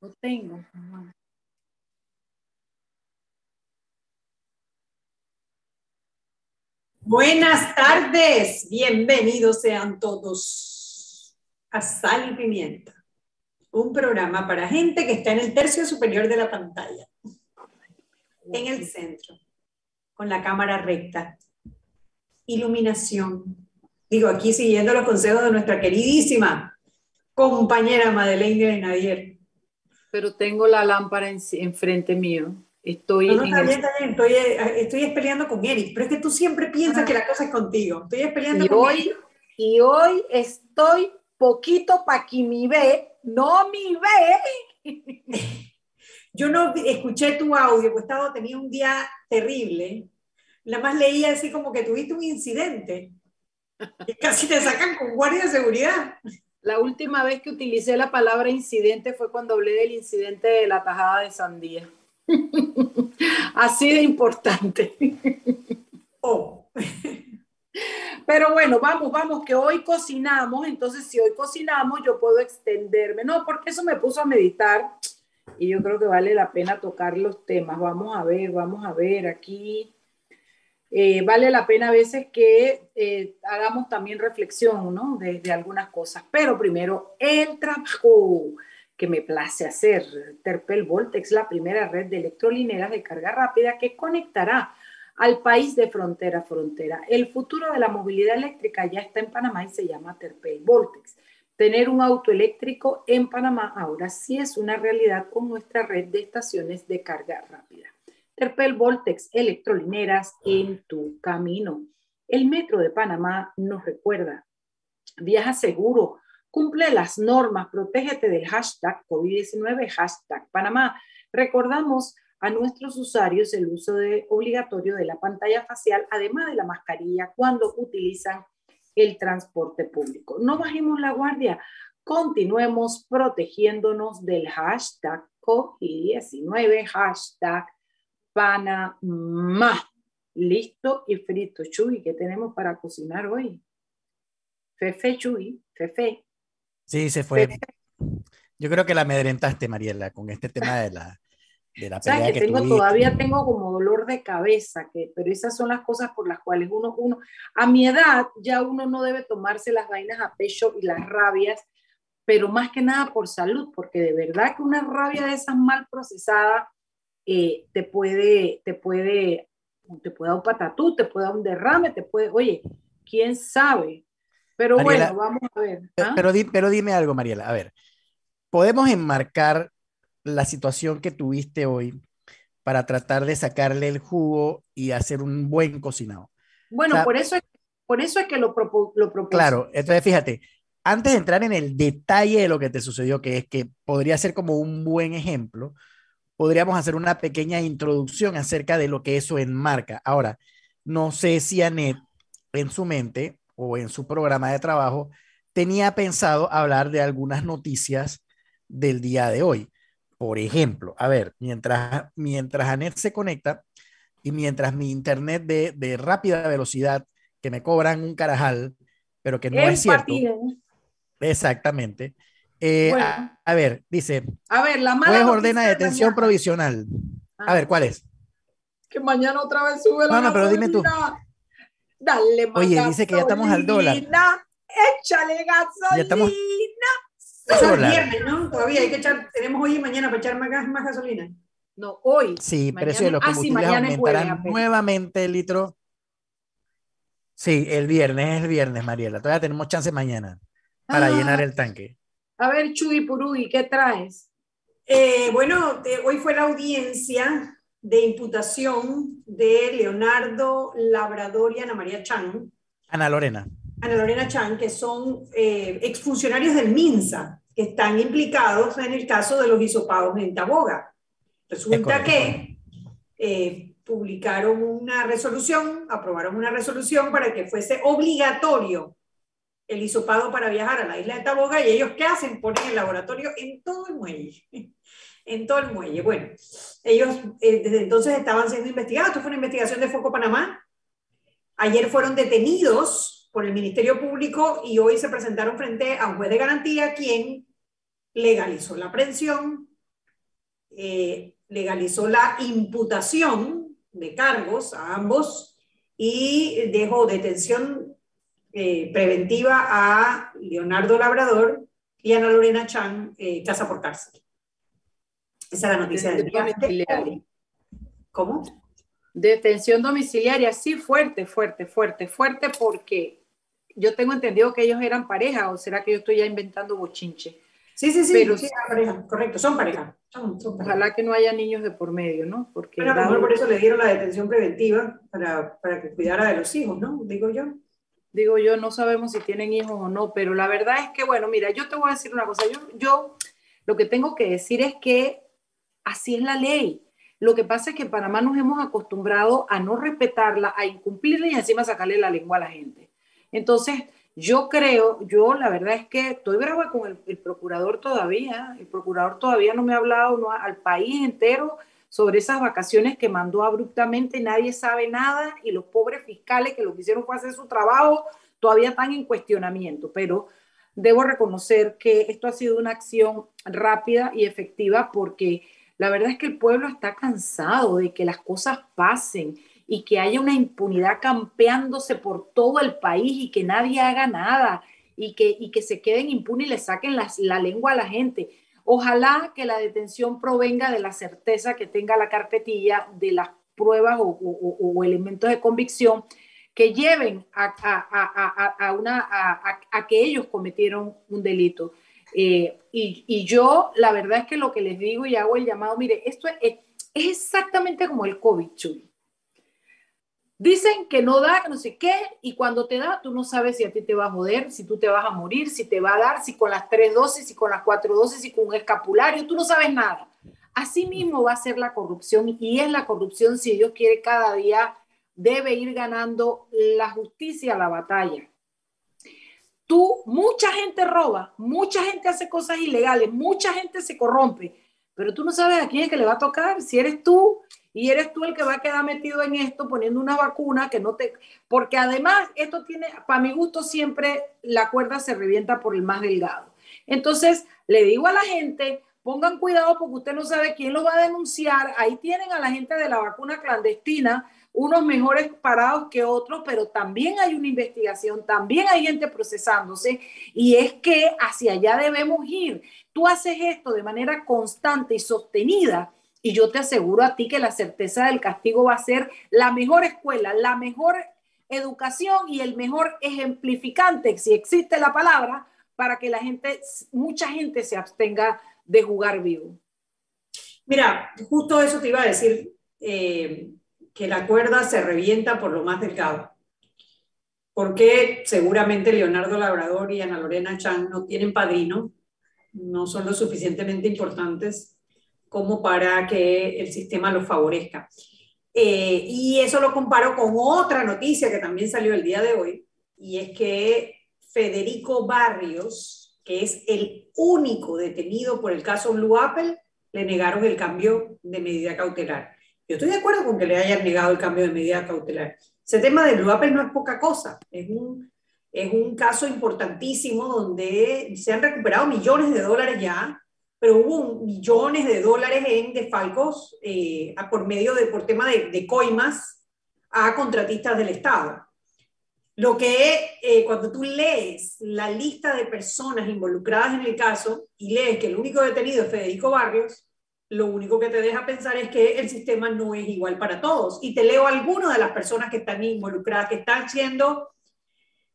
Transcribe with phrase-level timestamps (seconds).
[0.00, 0.64] No tengo.
[7.00, 11.36] Buenas tardes, bienvenidos sean todos
[11.70, 12.94] a Sal y Pimienta,
[13.72, 17.06] un programa para gente que está en el tercio superior de la pantalla,
[18.52, 19.38] en el centro,
[20.14, 21.38] con la cámara recta,
[22.46, 23.68] iluminación.
[24.08, 26.78] Digo, aquí siguiendo los consejos de nuestra queridísima
[27.34, 29.29] compañera Madeleine de Nadier.
[30.10, 32.54] Pero tengo la lámpara enfrente mío.
[32.82, 37.04] Estoy, no, no, Estoy, eh, estoy peleando con Eric, pero es que tú siempre piensas
[37.04, 38.08] que la cosa es contigo.
[38.10, 39.12] Estoy peleando y con hoy,
[39.56, 45.00] Y hoy estoy poquito para que me ve, no me ve.
[46.32, 50.08] Yo no escuché tu audio, pues estaba, tenía un día terrible.
[50.64, 53.12] Nada más leía así como que tuviste un incidente.
[54.06, 56.14] Y casi te sacan con guardia de seguridad.
[56.62, 60.84] La última vez que utilicé la palabra incidente fue cuando hablé del incidente de la
[60.84, 61.88] tajada de sandía.
[63.54, 64.96] Así de importante.
[66.22, 66.66] Oh.
[68.26, 73.24] Pero bueno, vamos, vamos, que hoy cocinamos, entonces si hoy cocinamos yo puedo extenderme.
[73.24, 74.98] No, porque eso me puso a meditar
[75.58, 77.78] y yo creo que vale la pena tocar los temas.
[77.78, 79.94] Vamos a ver, vamos a ver aquí.
[80.90, 85.16] Eh, vale la pena a veces que eh, hagamos también reflexión ¿no?
[85.18, 86.24] de, de, algunas cosas.
[86.30, 88.54] Pero primero, el trabajo
[89.00, 90.04] que me place hacer.
[90.42, 94.74] Terpel Voltex, la primera red de electrolineras de carga rápida que conectará
[95.16, 97.00] al país de frontera a frontera.
[97.08, 101.16] El futuro de la movilidad eléctrica ya está en Panamá y se llama Terpel Voltex.
[101.56, 106.20] Tener un auto eléctrico en Panamá ahora sí es una realidad con nuestra red de
[106.20, 107.88] estaciones de carga rápida.
[108.40, 111.84] Terpel Voltex, electrolineras en tu camino.
[112.26, 114.46] El Metro de Panamá nos recuerda,
[115.18, 121.00] viaja seguro, Cumple las normas, protégete del hashtag COVID-19, hashtag Panamá.
[121.32, 126.64] Recordamos a nuestros usuarios el uso de, obligatorio de la pantalla facial, además de la
[126.64, 128.44] mascarilla, cuando utilizan
[128.96, 130.38] el transporte público.
[130.40, 131.60] No bajemos la guardia,
[132.02, 137.66] continuemos protegiéndonos del hashtag COVID-19, hashtag
[138.32, 139.90] Panamá.
[140.34, 141.62] Listo y frito.
[141.70, 143.60] Chuy, ¿qué tenemos para cocinar hoy?
[144.76, 146.24] Fefe, Chuy, Fefe.
[146.84, 147.48] Sí, se fue.
[148.58, 151.20] Yo creo que la amedrentaste, Mariela, con este tema de la,
[151.74, 155.68] de la pelea que, tengo, Todavía tengo como dolor de cabeza, que, pero esas son
[155.68, 157.18] las cosas por las cuales uno, uno,
[157.54, 161.62] a mi edad ya uno no debe tomarse las vainas a pecho y las rabias,
[162.24, 165.86] pero más que nada por salud, porque de verdad que una rabia de esas mal
[165.90, 166.64] procesadas
[167.32, 169.48] eh, te puede, te puede,
[170.02, 172.60] te puede dar un patatú, te puede dar un derrame, te puede, oye,
[173.08, 174.04] quién sabe,
[174.56, 175.82] pero bueno, vamos a ver.
[175.98, 176.12] ¿ah?
[176.16, 177.48] Pero, pero dime algo, Mariela.
[177.48, 177.72] A ver,
[178.50, 179.70] podemos enmarcar
[180.24, 182.02] la situación que tuviste hoy
[182.64, 186.32] para tratar de sacarle el jugo y hacer un buen cocinado.
[186.68, 187.42] Bueno, por, eso es,
[187.86, 189.36] por eso es que lo, propo, lo propuse.
[189.36, 190.40] Claro, entonces fíjate,
[190.82, 194.18] antes de entrar en el detalle de lo que te sucedió, que es que podría
[194.18, 195.74] ser como un buen ejemplo,
[196.40, 200.00] podríamos hacer una pequeña introducción acerca de lo que eso enmarca.
[200.06, 200.38] Ahora,
[200.86, 201.98] no sé si Anet
[202.54, 205.10] en su mente o en su programa de trabajo,
[205.52, 208.24] tenía pensado hablar de algunas noticias
[208.68, 209.68] del día de hoy.
[210.16, 213.62] Por ejemplo, a ver, mientras, mientras Anet se conecta
[214.22, 217.04] y mientras mi internet de, de rápida velocidad,
[217.42, 218.74] que me cobran un carajal,
[219.20, 220.14] pero que no es cierto.
[221.20, 222.14] Exactamente.
[222.60, 224.24] Eh, a, ver, dice.
[224.48, 225.12] A ver, la mala.
[225.12, 226.86] Juez ordena detención provisional.
[227.38, 228.04] A ver, ¿cuál es?
[228.88, 230.16] Que mañana otra vez sube la.
[230.16, 230.82] No, no, pero dime tú.
[231.98, 233.96] Dale más Oye, dice que ya estamos al dólar.
[233.96, 235.96] Échale gasolina.
[235.96, 236.32] Ya estamos.
[237.46, 238.50] Eso es viernes, ¿no?
[238.50, 241.28] Todavía hay que echar, tenemos hoy y mañana para echar más, más gasolina.
[241.76, 242.36] No, hoy.
[242.40, 245.76] Sí, eso de los combustibles ah, sí, aumentarán nuevamente el litro.
[247.34, 249.20] Sí, el viernes es el viernes, Mariela.
[249.20, 250.38] Todavía tenemos chance mañana
[250.86, 251.10] para ah.
[251.10, 251.96] llenar el tanque.
[252.40, 254.30] A ver, Chuy Purugui, ¿qué traes?
[254.86, 262.50] Eh, bueno, hoy fue la audiencia de imputación de Leonardo Labrador y Ana María Chan.
[262.88, 263.46] Ana Lorena.
[263.82, 269.38] Ana Lorena Chan, que son eh, exfuncionarios del MINSA, que están implicados en el caso
[269.38, 270.94] de los hisopados en Taboga.
[271.46, 272.56] Resulta que
[273.18, 278.96] eh, publicaron una resolución, aprobaron una resolución para que fuese obligatorio
[279.70, 282.40] el hisopado para viajar a la isla de Taboga y ellos qué hacen?
[282.40, 284.44] Ponen el laboratorio en todo el muelle
[285.24, 286.02] en todo el muelle.
[286.02, 286.28] Bueno,
[286.82, 289.10] ellos eh, desde entonces estaban siendo investigados.
[289.10, 290.60] Esto fue una investigación de Foco Panamá.
[291.56, 296.30] Ayer fueron detenidos por el Ministerio Público y hoy se presentaron frente a un juez
[296.30, 297.46] de garantía quien
[298.12, 299.70] legalizó la aprehensión
[300.76, 305.58] eh, legalizó la imputación de cargos a ambos
[305.96, 307.89] y dejó detención
[308.52, 311.64] eh, preventiva a Leonardo Labrador
[312.02, 314.20] y Ana Lorena Chan eh, casa por cárcel.
[315.50, 317.22] Esa es la noticia del día.
[318.12, 318.42] ¿Cómo?
[319.12, 323.24] Detención domiciliaria, sí, fuerte, fuerte, fuerte, fuerte, porque
[323.74, 327.40] yo tengo entendido que ellos eran pareja, o será que yo estoy ya inventando bochinche.
[327.74, 329.96] Sí, sí, sí, Pero, sí pareja, correcto, son pareja.
[330.14, 332.50] Ojalá que no haya niños de por medio, ¿no?
[332.52, 336.54] Porque Pero por eso le dieron la detención preventiva para, para que cuidara de los
[336.54, 337.00] hijos, ¿no?
[337.04, 337.54] Digo yo.
[338.12, 341.28] Digo yo, no sabemos si tienen hijos o no, pero la verdad es que, bueno,
[341.28, 343.16] mira, yo te voy a decir una cosa, yo, yo
[343.66, 345.22] lo que tengo que decir es que
[345.84, 346.82] así es la ley.
[347.20, 351.28] Lo que pasa es que en Panamá nos hemos acostumbrado a no respetarla, a incumplirla
[351.28, 352.88] y encima sacarle la lengua a la gente.
[353.30, 353.84] Entonces,
[354.16, 358.56] yo creo, yo la verdad es que estoy brava con el, procurador todavía.
[358.58, 361.58] El procurador todavía no me ha hablado no, al país entero
[361.90, 366.72] sobre esas vacaciones que mandó abruptamente, nadie sabe nada y los pobres fiscales que lo
[366.74, 368.04] que hicieron fue hacer su trabajo
[368.38, 369.90] todavía están en cuestionamiento.
[369.92, 370.28] Pero
[370.76, 375.42] debo reconocer que esto ha sido una acción rápida y efectiva porque
[375.78, 379.98] la verdad es que el pueblo está cansado de que las cosas pasen y que
[379.98, 384.62] haya una impunidad campeándose por todo el país y que nadie haga nada
[384.96, 388.30] y que, y que se queden impunes y le saquen la lengua a la gente.
[388.72, 393.98] Ojalá que la detención provenga de la certeza que tenga la carpetilla de las pruebas
[394.00, 396.04] o, elementos de convicción
[396.54, 399.08] que lleven a, una,
[399.88, 401.72] que ellos cometieron un delito.
[402.14, 405.76] Eh, y, yo, la verdad es que lo que les digo y hago el llamado,
[405.76, 406.58] mire, esto es, es
[406.94, 408.88] exactamente como el COVID, Chuy.
[410.40, 411.92] Dicen que no da, que no sé qué,
[412.22, 414.64] y cuando te da, tú no sabes si a ti te va a joder, si
[414.64, 417.28] tú te vas a morir, si te va a dar, si con las tres dosis,
[417.28, 420.08] si con las cuatro dosis, si con un escapulario, tú no sabes nada.
[420.54, 424.32] Así mismo va a ser la corrupción y es la corrupción, si Dios quiere, cada
[424.32, 424.74] día
[425.14, 428.26] debe ir ganando la justicia la batalla.
[429.66, 434.54] Tú, mucha gente roba, mucha gente hace cosas ilegales, mucha gente se corrompe,
[434.94, 437.42] pero tú no sabes a quién es que le va a tocar, si eres tú
[437.72, 440.80] y eres tú el que va a quedar metido en esto poniendo una vacuna que
[440.80, 441.14] no te...
[441.46, 446.00] Porque además esto tiene, para mi gusto siempre la cuerda se revienta por el más
[446.00, 446.46] delgado.
[446.86, 450.94] Entonces, le digo a la gente, pongan cuidado porque usted no sabe quién lo va
[450.94, 451.74] a denunciar.
[451.78, 456.66] Ahí tienen a la gente de la vacuna clandestina, unos mejores parados que otros, pero
[456.66, 460.00] también hay una investigación, también hay gente procesándose
[460.34, 462.62] y es que hacia allá debemos ir.
[462.92, 467.38] Tú haces esto de manera constante y sostenida y yo te aseguro a ti que
[467.38, 470.96] la certeza del castigo va a ser la mejor escuela, la mejor
[471.48, 475.46] educación y el mejor ejemplificante, si existe la palabra,
[475.76, 476.60] para que la gente,
[476.92, 479.58] mucha gente se abstenga de jugar vivo.
[480.66, 483.50] Mira, justo eso te iba a decir, eh,
[483.92, 486.30] que la cuerda se revienta por lo más delgado.
[487.52, 491.92] Porque seguramente Leonardo Labrador y Ana Lorena Chan no tienen padrino,
[492.52, 494.76] no son lo suficientemente importantes
[495.30, 497.88] como para que el sistema lo favorezca.
[498.52, 502.66] Eh, y eso lo comparo con otra noticia que también salió el día de hoy,
[502.96, 503.94] y es que
[504.32, 509.56] Federico Barrios, que es el único detenido por el caso Blue Apple,
[509.92, 512.34] le negaron el cambio de medida cautelar.
[512.68, 515.36] Yo estoy de acuerdo con que le hayan negado el cambio de medida cautelar.
[515.64, 518.12] Ese tema de Blue Apple no es poca cosa, es un,
[518.50, 523.20] es un caso importantísimo donde se han recuperado millones de dólares ya
[523.60, 528.66] pero hubo millones de dólares en defalcos eh, por medio de, por tema de, de,
[528.66, 529.46] coimas
[529.90, 531.46] a contratistas del Estado.
[532.36, 537.74] Lo que eh, cuando tú lees la lista de personas involucradas en el caso y
[537.74, 539.86] lees que el único detenido es Federico Barrios,
[540.30, 543.78] lo único que te deja pensar es que el sistema no es igual para todos.
[543.82, 547.28] Y te leo algunas de las personas que están involucradas, que están siendo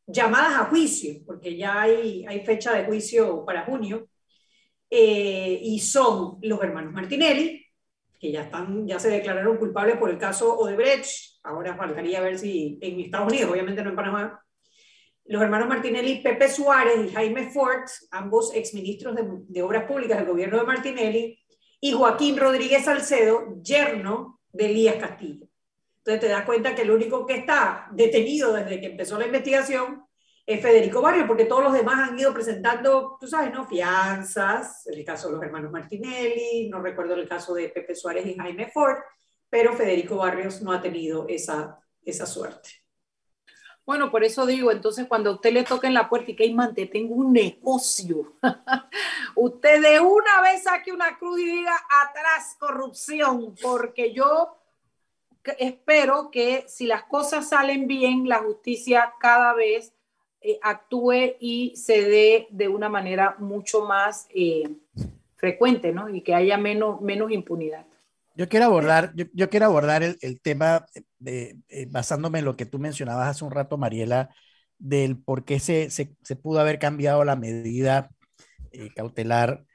[0.07, 4.07] llamadas a juicio, porque ya hay, hay fecha de juicio para junio
[4.97, 7.65] eh, y son los hermanos Martinelli,
[8.17, 12.79] que ya, están, ya se declararon culpables por el caso Odebrecht, ahora faltaría ver si
[12.81, 14.41] en Estados Unidos, obviamente no en Panamá,
[15.25, 20.27] los hermanos Martinelli, Pepe Suárez y Jaime Ford, ambos exministros de, de Obras Públicas del
[20.27, 21.39] gobierno de Martinelli,
[21.81, 25.45] y Joaquín Rodríguez Salcedo, yerno de Elías Castillo.
[25.97, 30.04] Entonces te das cuenta que el único que está detenido desde que empezó la investigación
[30.45, 33.65] es Federico Barrio, porque todos los demás han ido presentando, tú sabes, ¿no?
[33.65, 38.35] Fianzas, el caso de los hermanos Martinelli, no recuerdo el caso de Pepe Suárez y
[38.35, 38.97] Jaime Ford,
[39.49, 42.69] pero Federico Barrios no ha tenido esa, esa suerte.
[43.85, 46.51] Bueno, por eso digo, entonces cuando a usted le toque en la puerta y que
[46.53, 48.33] mante, tengo un negocio,
[49.35, 54.57] usted de una vez saque una cruz y diga atrás corrupción, porque yo
[55.57, 59.94] espero que si las cosas salen bien, la justicia cada vez
[60.47, 64.69] eh, actúe y se dé de una manera mucho más eh,
[65.37, 66.07] frecuente, ¿no?
[66.07, 67.87] Y que haya menos, menos impunidad.
[68.35, 70.85] Yo quiero abordar, yo, quiero abordar el, tema
[71.17, 74.29] de, eh, basándome en lo que tú mencionabas hace un rato, Mariela,
[74.77, 75.89] del por qué se,
[76.43, 78.11] pudo haber cambiado la medida
[78.95, 79.65] cautelar.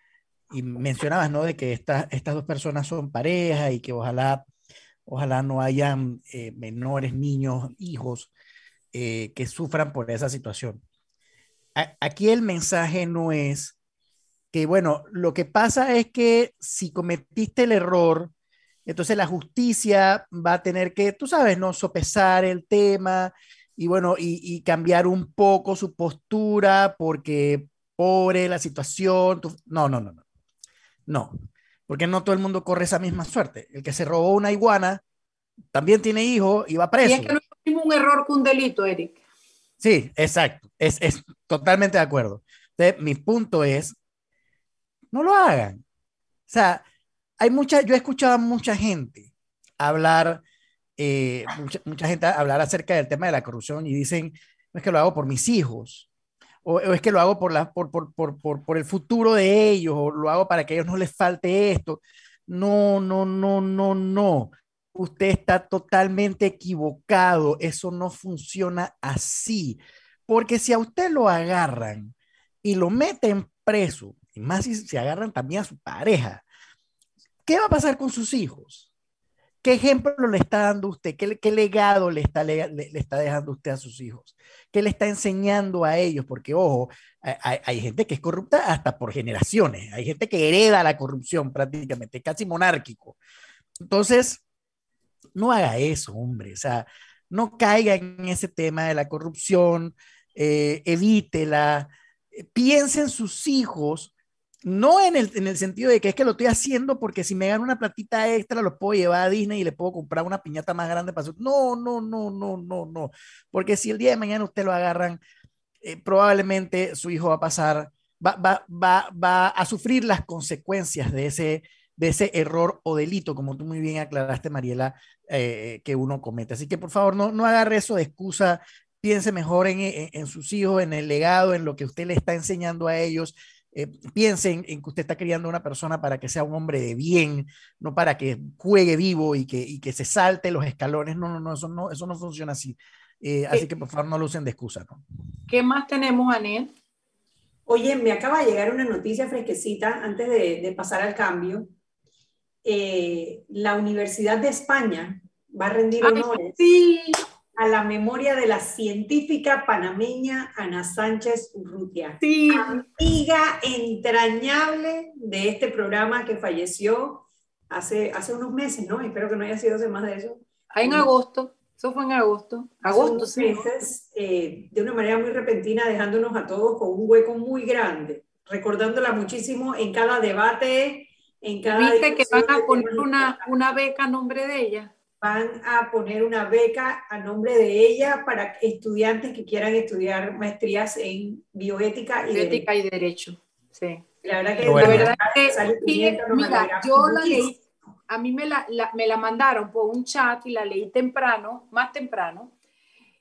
[0.53, 1.43] Y mencionabas, ¿no?
[1.43, 4.45] De que estas dos personas son pareja y que ojalá,
[5.05, 6.21] ojalá no hayan
[6.55, 8.31] menores, niños, hijos
[8.93, 10.83] que sufran por esa situación.
[11.75, 13.79] aquí el mensaje no es
[14.51, 18.31] que, bueno, lo que pasa es que si cometiste el error,
[18.85, 21.73] entonces la justicia va a tener que, tú sabes, ¿no?
[21.73, 23.33] Sopesar el tema
[23.77, 29.41] y bueno, y, cambiar un poco su postura porque pobre la situación.
[29.65, 30.27] No, no, no, no.
[31.07, 31.33] No,
[31.87, 33.69] porque no todo el mundo corre esa misma suerte.
[33.73, 35.03] El que se robó una iguana
[35.71, 37.09] también tiene hijo y va preso.
[37.11, 39.21] Y es que no es un error que un delito, Eric.
[39.77, 40.69] Sí, exacto.
[40.79, 42.43] Es, es totalmente de acuerdo.
[42.77, 43.95] Entonces, mi punto es,
[45.11, 45.79] no lo hagan.
[45.79, 46.85] O sea,
[47.39, 49.33] hay mucha, yo he escuchado a mucha gente
[49.79, 50.43] hablar,
[50.97, 51.45] eh,
[51.85, 54.33] mucha, gente hablar acerca del tema de la corrupción y dicen,
[54.75, 56.11] es que lo hago por mis hijos,
[56.63, 59.95] o, es que lo hago por, la, por, por, por, por, el futuro de ellos,
[59.97, 62.03] o lo hago para que a ellos no les falte esto.
[62.47, 64.51] No, no, no, no, no.
[64.93, 67.57] Usted está totalmente equivocado.
[67.61, 69.79] Eso no funciona así.
[70.27, 72.15] Porque si a usted lo agarran
[72.63, 76.45] y lo meten preso, y más si se agarran también a su pareja,
[77.51, 78.93] ¿Qué va a pasar con sus hijos?
[79.61, 81.17] ¿Qué ejemplo le está dando usted?
[81.17, 84.37] ¿Qué, legado le está, le, está dejando usted a sus hijos?
[84.71, 86.25] ¿Qué le está enseñando a ellos?
[86.27, 89.93] Porque, ojo, hay, hay, gente que es corrupta hasta por generaciones.
[89.93, 93.17] Hay gente que hereda la corrupción prácticamente, casi monárquico.
[93.81, 94.45] Entonces,
[95.35, 96.53] no haga eso, hombre.
[96.53, 96.87] O sea,
[97.29, 99.95] no caiga en ese tema de la corrupción,
[100.35, 101.89] eh, evítela.
[102.53, 104.15] Piense en sus hijos
[104.63, 107.35] no en el, en el sentido de que es que lo estoy haciendo porque si
[107.35, 110.43] me gano una platita extra lo puedo llevar a Disney y le puedo comprar una
[110.43, 111.35] piñata más grande para su...
[111.39, 113.11] No, no, no, no, no, no.
[113.51, 115.21] Porque si el día de mañana usted lo agarran,
[115.81, 117.91] eh, probablemente su hijo va a pasar,
[118.25, 121.63] va, va, va, va a sufrir las consecuencias de ese,
[122.01, 124.95] de ese error o delito, como tú muy bien aclaraste, Mariela,
[125.29, 126.55] eh, que uno comete.
[126.55, 128.63] Así que por favor, no, no agarre eso de excusa,
[129.01, 132.15] piense mejor en, en, en sus hijos, en el legado, en lo que usted le
[132.15, 133.35] está enseñando a ellos
[133.73, 136.81] eh, piensen en que usted está criando a una persona para que sea un hombre
[136.81, 137.47] de bien,
[137.79, 141.17] no para que juegue vivo y que, y que se salte los escalones.
[141.17, 142.77] No, no, no, eso no, eso no funciona así.
[143.21, 144.85] Eh, así que por favor no lo usen de excusa.
[144.91, 145.05] ¿no?
[145.47, 146.75] ¿Qué más tenemos, Anel?
[147.65, 151.69] Oye, me acaba de llegar una noticia fresquecita antes de, de pasar al cambio.
[152.65, 155.23] Eh, la Universidad de España
[155.59, 156.55] va a rendir honores.
[156.57, 157.01] Sí
[157.61, 162.51] a la memoria de la científica panameña Ana Sánchez Urrutia, sí.
[162.99, 167.27] amiga entrañable de este programa que falleció
[167.69, 169.03] hace, hace unos meses, ¿no?
[169.03, 170.39] Espero que no haya sido hace más de eso.
[170.71, 172.67] Ah, en agosto, eso fue en agosto.
[172.81, 173.41] Agosto, sí.
[173.43, 178.25] meses, eh, de una manera muy repentina, dejándonos a todos con un hueco muy grande,
[178.47, 181.10] recordándola muchísimo en cada debate,
[181.41, 181.79] en cada...
[181.79, 184.95] ¿Viste que van a poner una, una beca a nombre de ella?
[185.21, 190.97] van a poner una beca a nombre de ella para estudiantes que quieran estudiar maestrías
[190.97, 192.87] en bioética y bioética derecho.
[192.87, 193.45] y derecho.
[193.71, 194.05] Sí.
[194.23, 195.17] La verdad que, la verdad
[195.85, 197.61] que mira, yo la leí,
[198.09, 201.93] a mí me la, me la mandaron por un chat y la leí temprano, más
[201.93, 202.53] temprano,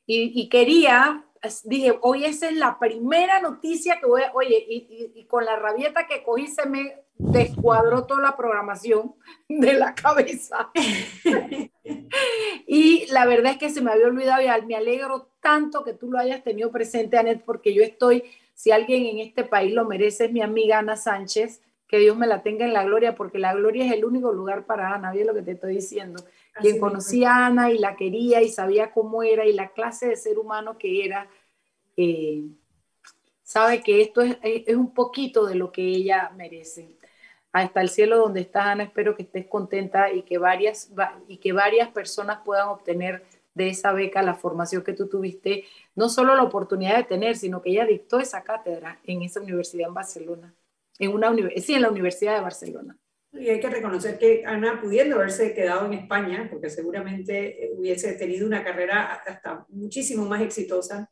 [0.06, 1.26] y, y quería,
[1.64, 5.46] dije, hoy esa es la primera noticia que voy a, oye, y, y, y con
[5.46, 9.14] la rabieta que cogí se me descuadró toda la programación
[9.48, 10.72] de la cabeza.
[12.66, 16.10] y la verdad es que se me había olvidado y me alegro tanto que tú
[16.10, 18.24] lo hayas tenido presente, Anet, porque yo estoy,
[18.54, 22.26] si alguien en este país lo merece, es mi amiga Ana Sánchez, que Dios me
[22.26, 25.28] la tenga en la gloria, porque la gloria es el único lugar para Ana, bien
[25.28, 26.24] lo que te estoy diciendo.
[26.62, 30.16] Quien conocía a Ana y la quería y sabía cómo era y la clase de
[30.16, 31.28] ser humano que era,
[31.98, 32.44] eh,
[33.44, 36.99] sabe que esto es, es un poquito de lo que ella merece
[37.52, 38.84] hasta el cielo donde estás, Ana.
[38.84, 40.92] Espero que estés contenta y que varias,
[41.28, 45.66] y que varias personas puedan obtener de esa beca la formación que tú tuviste,
[45.96, 49.90] no solo la oportunidad de tener, sino que ella dictó esa cátedra en esa universidad
[49.90, 50.54] en Barcelona,
[50.98, 52.98] en una sí, en la Universidad de Barcelona.
[53.34, 58.48] Y hay que reconocer que Ana, pudiendo haberse quedado en España, porque seguramente hubiese tenido
[58.48, 61.12] una carrera hasta muchísimo más exitosa,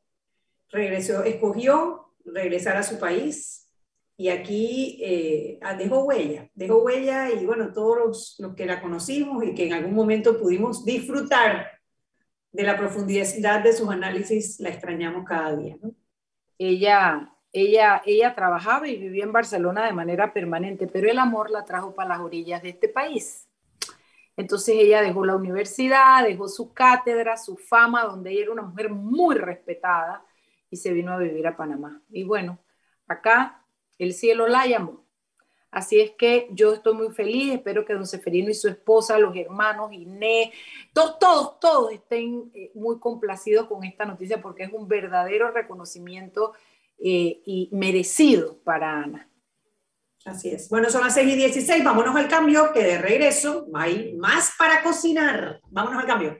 [0.69, 3.66] regresó, escogió regresar a su país
[4.17, 9.43] y aquí eh, dejó huella, dejó huella y bueno, todos los, los, que la conocimos
[9.43, 11.71] y que en algún momento pudimos disfrutar
[12.51, 15.77] de la profundidad de sus análisis, la extrañamos cada día.
[16.57, 21.65] Ella ella, ella trabajaba y vivía en Barcelona de manera permanente, pero el amor la
[21.65, 23.47] trajo para las orillas de este país.
[24.35, 28.89] Entonces ella dejó la universidad, dejó su cátedra, su fama, donde ella era una mujer
[28.89, 30.23] muy respetada,
[30.69, 32.01] y se vino a vivir a Panamá.
[32.09, 32.59] Y bueno,
[33.07, 33.56] acá
[33.97, 35.05] el cielo la llamó.
[35.69, 39.35] Así es que yo estoy muy feliz, espero que don Seferino y su esposa, los
[39.35, 40.49] hermanos, Inés,
[40.93, 46.53] todos, todos, todos estén eh, muy complacidos con esta noticia porque es un verdadero reconocimiento
[46.99, 49.29] eh, y merecido para Ana.
[50.25, 50.69] Así es.
[50.69, 54.81] Bueno, son las 6 y 16, vámonos al cambio, que de regreso hay más para
[54.83, 55.61] cocinar.
[55.69, 56.39] Vámonos al cambio.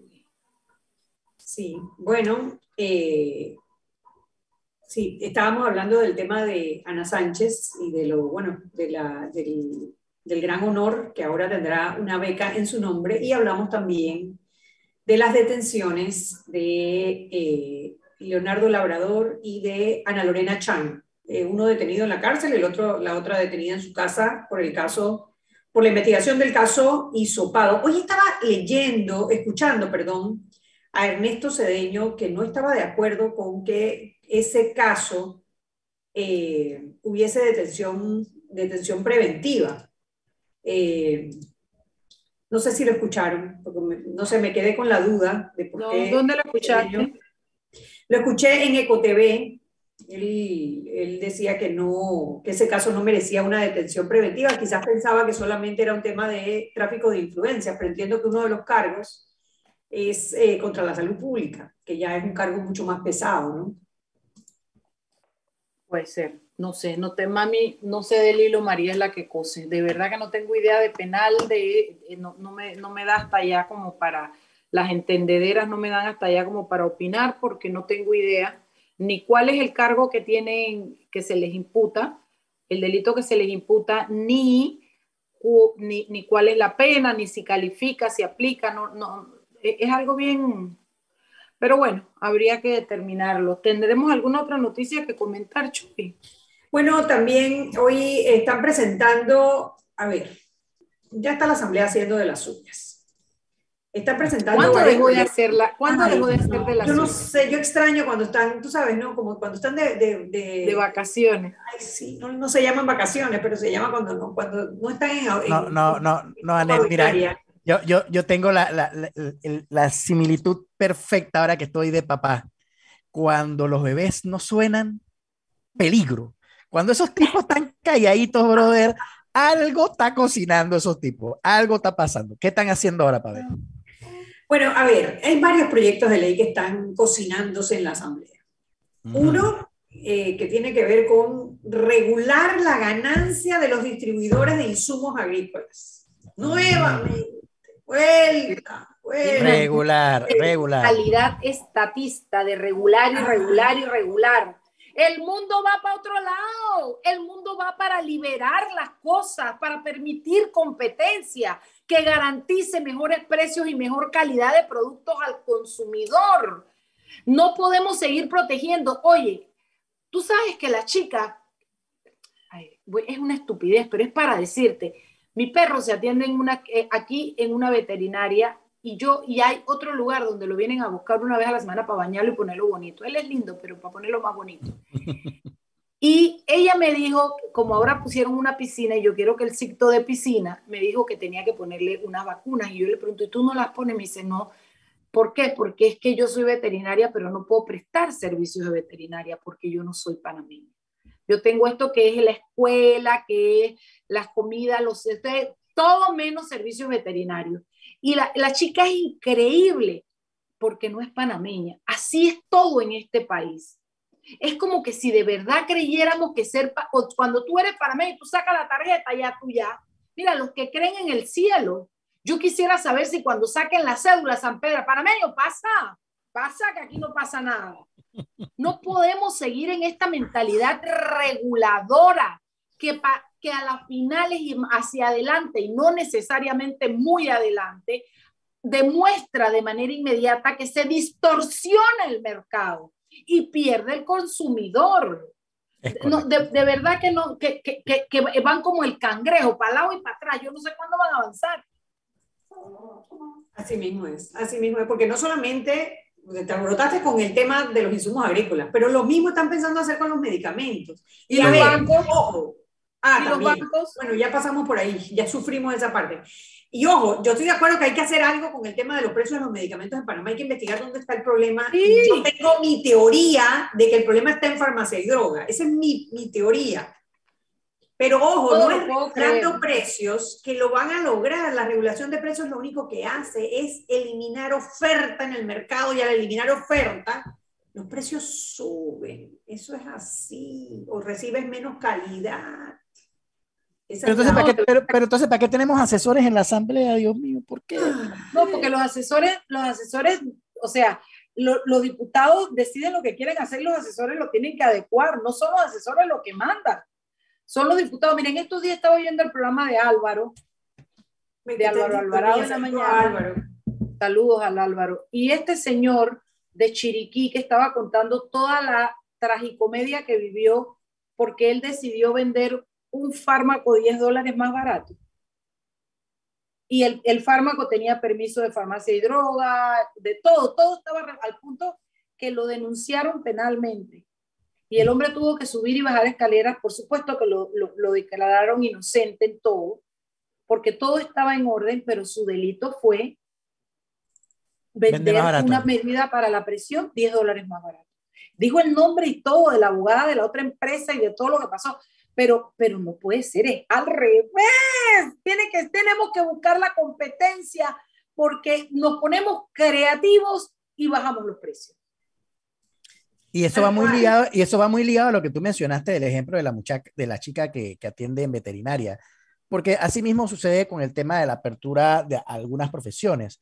[1.53, 3.57] Sí, bueno, eh,
[4.87, 9.93] Sí, estábamos hablando del tema de Ana Sánchez y de lo, bueno, de la, del,
[10.23, 14.39] gran honor que ahora tendrá una beca en su nombre y hablamos también
[15.05, 22.03] de las detenciones de eh, Leonardo Labrador y de Ana Lorena Chan, eh, uno detenido
[22.03, 25.35] en la cárcel, el otro, la otra detenida en su casa por el caso,
[25.73, 27.81] por la investigación del caso Isopado.
[27.83, 30.49] Hoy estaba leyendo, escuchando, perdón,
[30.93, 35.43] a Ernesto Cedeño que no estaba de acuerdo con que ese caso
[36.13, 39.89] eh, hubiese detención, detención preventiva.
[40.63, 41.29] Eh,
[42.49, 45.89] no sé si lo escucharon, porque no sé, me quedé con la duda de por
[45.89, 46.11] qué.
[46.11, 47.13] ¿Dónde lo escuchaste?
[48.09, 49.61] Lo escuché en EcoTV.
[50.09, 54.57] Él, él decía que, no, que ese caso no merecía una detención preventiva.
[54.57, 58.43] Quizás pensaba que solamente era un tema de tráfico de influencias, pero entiendo que uno
[58.43, 59.30] de los cargos
[59.91, 63.75] es eh, contra la salud pública, que ya es un cargo mucho más pesado, ¿no?
[65.87, 69.27] Puede ser, no sé, no te mami, no sé del hilo, María es la que
[69.27, 69.67] cose.
[69.67, 73.03] De verdad que no tengo idea de penal, de, eh, no, no, me, no me
[73.03, 74.31] da hasta allá como para,
[74.71, 78.63] las entendederas no me dan hasta allá como para opinar porque no tengo idea
[78.97, 82.19] ni cuál es el cargo que tienen, que se les imputa,
[82.69, 84.87] el delito que se les imputa, ni,
[85.77, 90.15] ni, ni cuál es la pena, ni si califica, si aplica, no, no, es algo
[90.15, 90.77] bien,
[91.59, 93.57] pero bueno, habría que determinarlo.
[93.57, 96.17] ¿Tendremos alguna otra noticia que comentar, Chupi?
[96.71, 100.37] Bueno, también hoy están presentando, a ver,
[101.11, 102.97] ya está la Asamblea haciendo de las suyas.
[103.93, 104.71] Están presentando.
[104.71, 105.75] ¿Cuándo dejó de hacerla?
[105.77, 107.29] ¿Cuándo dejó de hacer de las Yo no suyas?
[107.29, 109.13] sé, yo extraño cuando están, tú sabes, ¿no?
[109.17, 109.95] Como cuando están de.
[109.97, 111.55] De, de, De vacaciones.
[111.73, 115.09] Ay, sí, no, no se llaman vacaciones, pero se llama cuando no, cuando no están
[115.09, 115.17] en.
[115.27, 117.37] en- No, no, no, no, mira, auditoría.
[117.63, 118.91] Yo, yo, yo tengo la, la,
[119.69, 122.49] la, similitud perfecta ahora que estoy de papá.
[123.11, 125.01] Cuando los bebés no suenan,
[125.77, 126.35] peligro.
[126.69, 128.95] Cuando esos tipos están calladitos, brother,
[129.33, 132.35] algo está cocinando esos tipos, algo está pasando.
[132.39, 133.45] ¿Qué están haciendo ahora, para ver?
[134.47, 138.29] Bueno, a ver, hay varios proyectos de ley que están cocinándose en la Asamblea.
[139.03, 145.19] Uno eh, que tiene que ver con regular la ganancia de los distribuidores de insumos
[145.19, 146.07] agrícolas.
[146.37, 147.40] Nuevamente,
[147.91, 149.43] vuelta, vuelta.
[149.43, 150.81] Regular, regular.
[150.83, 154.57] Calidad estatista de regular, irregular, irregular.
[154.93, 156.99] El mundo va para otro lado.
[157.03, 163.75] El mundo va para liberar las cosas, para permitir competencia que garantice mejores precios y
[163.75, 166.67] mejor calidad de productos al consumidor.
[167.25, 168.99] No podemos seguir protegiendo.
[169.03, 169.49] Oye,
[170.09, 171.41] tú sabes que la chica,
[172.49, 174.93] ay, es una estupidez, pero es para decirte,
[175.35, 179.61] mi perro se atiende en una, eh, aquí en una veterinaria y yo y hay
[179.65, 182.35] otro lugar donde lo vienen a buscar una vez a la semana para bañarlo y
[182.35, 183.03] ponerlo bonito.
[183.03, 184.73] Él es lindo, pero para ponerlo más bonito.
[186.03, 189.87] Y ella me dijo, como ahora pusieron una piscina y yo quiero que el cicto
[189.89, 192.71] de piscina, me dijo que tenía que ponerle unas vacunas.
[192.71, 193.95] Y yo le pregunto, ¿y tú no las pones?
[193.95, 194.49] Me dice, no.
[195.11, 195.53] ¿Por qué?
[195.55, 199.83] Porque es que yo soy veterinaria, pero no puedo prestar servicios de veterinaria porque yo
[199.83, 200.73] no soy panameña.
[201.27, 206.47] Yo tengo esto que es la escuela, que es las comidas, los este, todo menos
[206.47, 207.63] servicios veterinarios.
[208.01, 210.05] Y la, la chica es increíble
[210.57, 211.77] porque no es panameña.
[211.85, 213.79] Así es todo en este país.
[214.39, 216.73] Es como que si de verdad creyéramos que ser,
[217.15, 219.79] cuando tú eres panameño tú sacas la tarjeta, ya tú ya.
[220.15, 221.89] Mira, los que creen en el cielo,
[222.23, 225.97] yo quisiera saber si cuando saquen la cédula San Pedro, panameño, pasa,
[226.31, 227.75] pasa que aquí no pasa nada.
[228.57, 232.41] No podemos seguir en esta mentalidad reguladora
[232.77, 238.03] que, pa- que a las finales y hacia adelante, y no necesariamente muy adelante,
[238.63, 245.33] demuestra de manera inmediata que se distorsiona el mercado y pierde el consumidor.
[246.03, 249.73] No, de, de verdad que, no, que, que, que, que van como el cangrejo, para
[249.73, 250.39] lado y para atrás.
[250.43, 251.65] Yo no sé cuándo van a avanzar.
[253.55, 255.97] Así mismo es, así mismo es, porque no solamente
[256.45, 259.97] te alborotaste con el tema de los insumos agrícolas, pero lo mismo están pensando hacer
[259.97, 261.03] con los medicamentos.
[261.27, 262.05] ¿Y a los ver, bancos?
[262.07, 262.55] Ojo.
[263.01, 263.59] Ah, ¿Y los también.
[263.59, 263.93] bancos?
[263.95, 266.21] Bueno, ya pasamos por ahí, ya sufrimos esa parte.
[266.69, 269.01] Y ojo, yo estoy de acuerdo que hay que hacer algo con el tema de
[269.01, 271.67] los precios de los medicamentos en Panamá, hay que investigar dónde está el problema.
[271.71, 272.03] Sí.
[272.05, 275.63] Y Yo tengo mi teoría de que el problema está en farmacia y droga, esa
[275.63, 276.95] es mi, mi teoría.
[278.01, 279.59] Pero ojo, no es regulando creer.
[279.59, 281.53] precios que lo van a lograr.
[281.53, 286.01] La regulación de precios lo único que hace es eliminar oferta en el mercado y
[286.01, 287.37] al eliminar oferta,
[287.73, 289.37] los precios suben.
[289.45, 290.83] Eso es así.
[290.87, 292.73] O recibes menos calidad.
[293.87, 296.95] Pero es entonces, ¿para qué, pero, pero entonces, ¿para qué tenemos asesores en la asamblea?
[296.95, 297.77] Dios mío, ¿por qué?
[298.33, 300.21] No, porque los asesores, los asesores,
[300.59, 300.99] o sea,
[301.35, 305.51] los diputados deciden lo que quieren hacer, los asesores lo tienen que adecuar, no son
[305.51, 306.81] los asesores los que mandan,
[307.51, 308.15] son los diputados.
[308.15, 310.33] Miren, estos días estaba oyendo el programa de Álvaro,
[311.43, 313.51] de Álvaro Alvarado mañana.
[313.99, 315.07] Saludos al Álvaro.
[315.11, 320.77] Y este señor de Chiriquí que estaba contando toda la tragicomedia que vivió
[321.17, 324.95] porque él decidió vender un fármaco 10 dólares más barato.
[326.69, 331.37] Y el, el, fármaco tenía permiso de farmacia y droga, de todo, todo estaba al
[331.41, 331.77] punto
[332.17, 334.05] que lo denunciaron penalmente.
[334.71, 337.91] Y el hombre tuvo que subir y bajar escaleras, por supuesto que lo, lo, lo
[337.91, 339.81] declararon inocente en todo,
[340.47, 343.17] porque todo estaba en orden, pero su delito fue
[344.73, 347.85] vender una medida para la presión 10 dólares más barato.
[348.37, 351.27] Dijo el nombre y todo de la abogada de la otra empresa y de todo
[351.27, 351.77] lo que pasó,
[352.15, 354.31] pero, pero no puede ser, es al revés.
[355.21, 357.77] Tiene que, tenemos que buscar la competencia
[358.15, 361.80] porque nos ponemos creativos y bajamos los precios.
[363.31, 365.93] Y eso va muy ligado, y eso va muy ligado a lo que tú mencionaste
[365.93, 368.99] del ejemplo de la muchacha, de la chica que, que atiende en veterinaria,
[369.47, 373.39] porque así mismo sucede con el tema de la apertura de algunas profesiones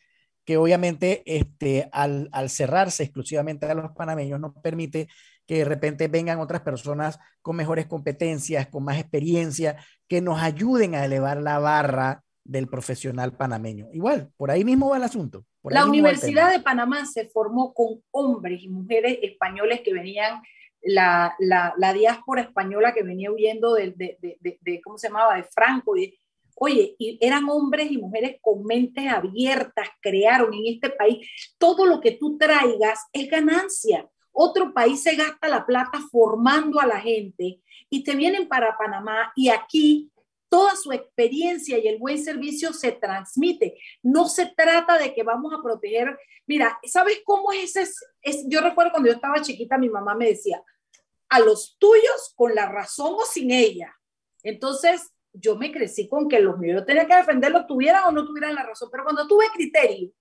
[0.49, 5.07] que obviamente este, al, al, cerrarse exclusivamente a los panameños nos permite
[5.45, 10.95] que de repente vengan otras personas con mejores competencias, con más experiencia, que nos ayuden
[10.95, 13.89] a elevar la barra del profesional panameño.
[13.93, 15.45] Igual, por ahí mismo va el asunto.
[15.63, 20.41] la Universidad de Panamá se formó con hombres y mujeres españoles que venían,
[20.81, 25.35] la, la, la diáspora española que venía huyendo de, de, de, de, ¿cómo se llamaba?,
[25.35, 26.17] de Franco y
[26.61, 31.25] Oye, y eran hombres y mujeres con mentes abiertas, crearon en este país.
[31.57, 34.09] Todo lo que tú traigas es ganancia.
[34.33, 39.31] Otro país se gasta la plata formando a la gente y te vienen para Panamá
[39.37, 40.11] y aquí
[40.49, 43.77] toda su experiencia y el buen servicio se transmite.
[44.01, 46.17] No se trata de que vamos a proteger.
[46.47, 48.05] Mira, ¿sabes cómo es ese?
[48.21, 50.61] Es, yo recuerdo cuando yo estaba chiquita, mi mamá me decía,
[51.29, 53.95] a los tuyos con la razón o sin ella.
[54.43, 58.25] Entonces, yo me crecí con que los míos yo tenía que defenderlos, tuvieran o no
[58.25, 60.11] tuvieran la razón, pero cuando tuve criterio,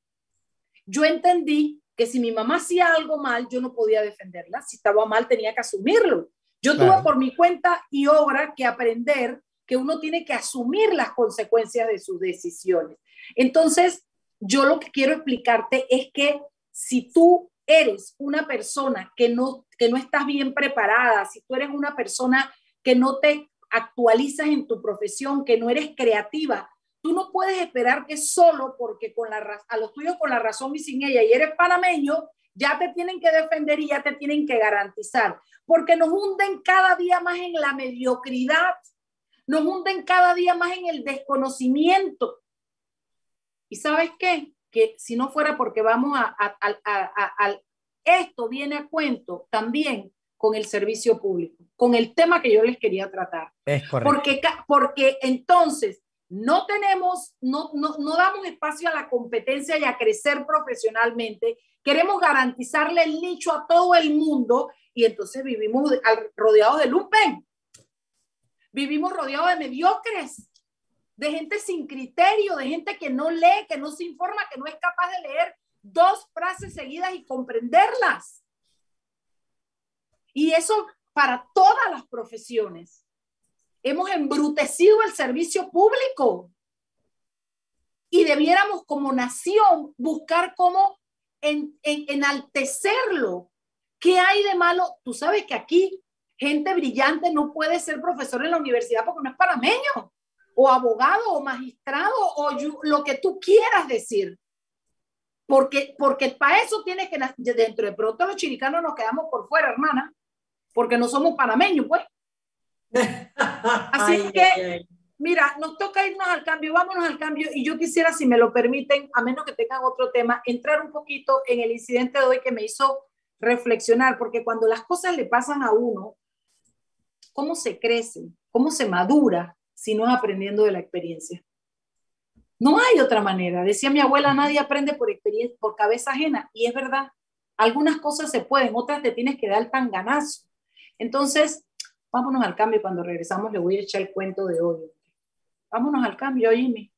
[0.85, 5.05] yo entendí que si mi mamá hacía algo mal, yo no podía defenderla, si estaba
[5.07, 6.29] mal tenía que asumirlo.
[6.61, 11.13] Yo tuve por mi cuenta y obra que aprender que uno tiene que asumir las
[11.13, 12.99] consecuencias de sus decisiones.
[13.37, 14.05] Entonces,
[14.41, 16.41] yo lo que quiero explicarte es que
[16.73, 21.69] si tú eres una persona que no, que no estás bien preparada, si tú eres
[21.69, 22.53] una persona
[22.83, 26.71] que no te actualizas en tu profesión, que no eres creativa,
[27.03, 30.75] tú no puedes esperar que solo porque con la, a los tuyos con la razón
[30.75, 34.47] y sin ella y eres panameño, ya te tienen que defender y ya te tienen
[34.47, 38.75] que garantizar, porque nos hunden cada día más en la mediocridad,
[39.49, 42.41] nos hunden cada día más en el desconocimiento.
[43.69, 44.53] ¿Y sabes qué?
[44.71, 47.61] Que si no fuera porque vamos a, a, a, a
[48.05, 52.79] esto viene a cuento también con el servicio público, con el tema que yo les
[52.79, 53.53] quería tratar.
[53.65, 54.15] Es correcto.
[54.15, 59.97] Porque, porque entonces no tenemos, no, no, no damos espacio a la competencia y a
[59.97, 61.59] crecer profesionalmente.
[61.83, 65.91] Queremos garantizarle el nicho a todo el mundo y entonces vivimos
[66.37, 67.48] rodeados de lumpen.
[68.73, 70.49] Vivimos rodeados de mediocres,
[71.17, 74.67] de gente sin criterio, de gente que no lee, que no se informa, que no
[74.67, 78.45] es capaz de leer dos frases seguidas y comprenderlas.
[80.33, 83.05] Y eso para todas las profesiones.
[83.83, 86.53] Hemos embrutecido el servicio público
[88.11, 91.01] y debiéramos como nación buscar cómo
[91.41, 93.51] en, enaltecerlo.
[93.99, 94.97] ¿Qué hay de malo?
[95.03, 96.01] Tú sabes que aquí
[96.39, 100.13] gente brillante no puede ser profesor en la universidad porque no es panameño,
[100.55, 102.51] o abogado, o magistrado, o
[102.83, 104.39] lo que tú quieras decir.
[105.47, 107.19] Porque, porque para eso tiene que,
[107.55, 110.13] dentro de pronto los chiricanos nos quedamos por fuera, hermana
[110.79, 112.03] porque no somos panameños, pues.
[113.35, 114.87] Así que,
[115.19, 117.49] mira, nos toca irnos al cambio, vámonos al cambio.
[117.53, 120.93] Y yo quisiera, si me lo permiten, a menos que tengan otro tema, entrar un
[120.93, 123.07] poquito en el incidente de hoy que me hizo
[123.41, 126.17] reflexionar, porque cuando las cosas le pasan a uno,
[127.39, 128.33] ¿cómo se crece?
[128.51, 131.41] ¿Cómo se madura si no es aprendiendo de la experiencia?
[132.59, 133.63] No hay otra manera.
[133.63, 136.51] Decía mi abuela, nadie aprende por experiencia, por cabeza ajena.
[136.53, 137.13] Y es verdad.
[137.57, 140.49] Algunas cosas se pueden, otras te tienes que dar tan ganazo.
[140.99, 141.65] Entonces,
[142.11, 142.83] vámonos al cambio.
[142.83, 144.91] Cuando regresamos le voy a echar el cuento de hoy.
[145.71, 146.91] Vámonos al cambio, Jimmy.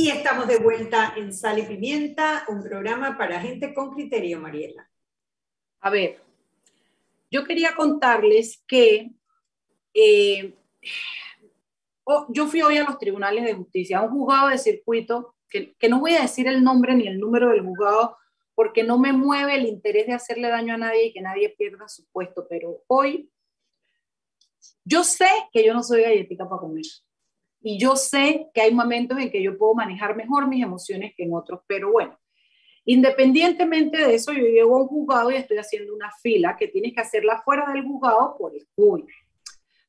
[0.00, 4.88] Y estamos de vuelta en Sal y Pimienta, un programa para gente con criterio, Mariela.
[5.80, 6.22] A ver,
[7.32, 9.10] yo quería contarles que
[9.92, 10.54] eh,
[12.28, 15.88] yo fui hoy a los tribunales de justicia, a un juzgado de circuito, que, que
[15.88, 18.16] no voy a decir el nombre ni el número del juzgado,
[18.54, 21.88] porque no me mueve el interés de hacerle daño a nadie y que nadie pierda
[21.88, 23.32] su puesto, pero hoy
[24.84, 26.84] yo sé que yo no soy galletita para comer.
[27.60, 31.24] Y yo sé que hay momentos en que yo puedo manejar mejor mis emociones que
[31.24, 32.18] en otros, pero bueno,
[32.84, 36.94] independientemente de eso, yo llego a un juzgado y estoy haciendo una fila que tienes
[36.94, 39.06] que hacerla fuera del juzgado por el cuyo.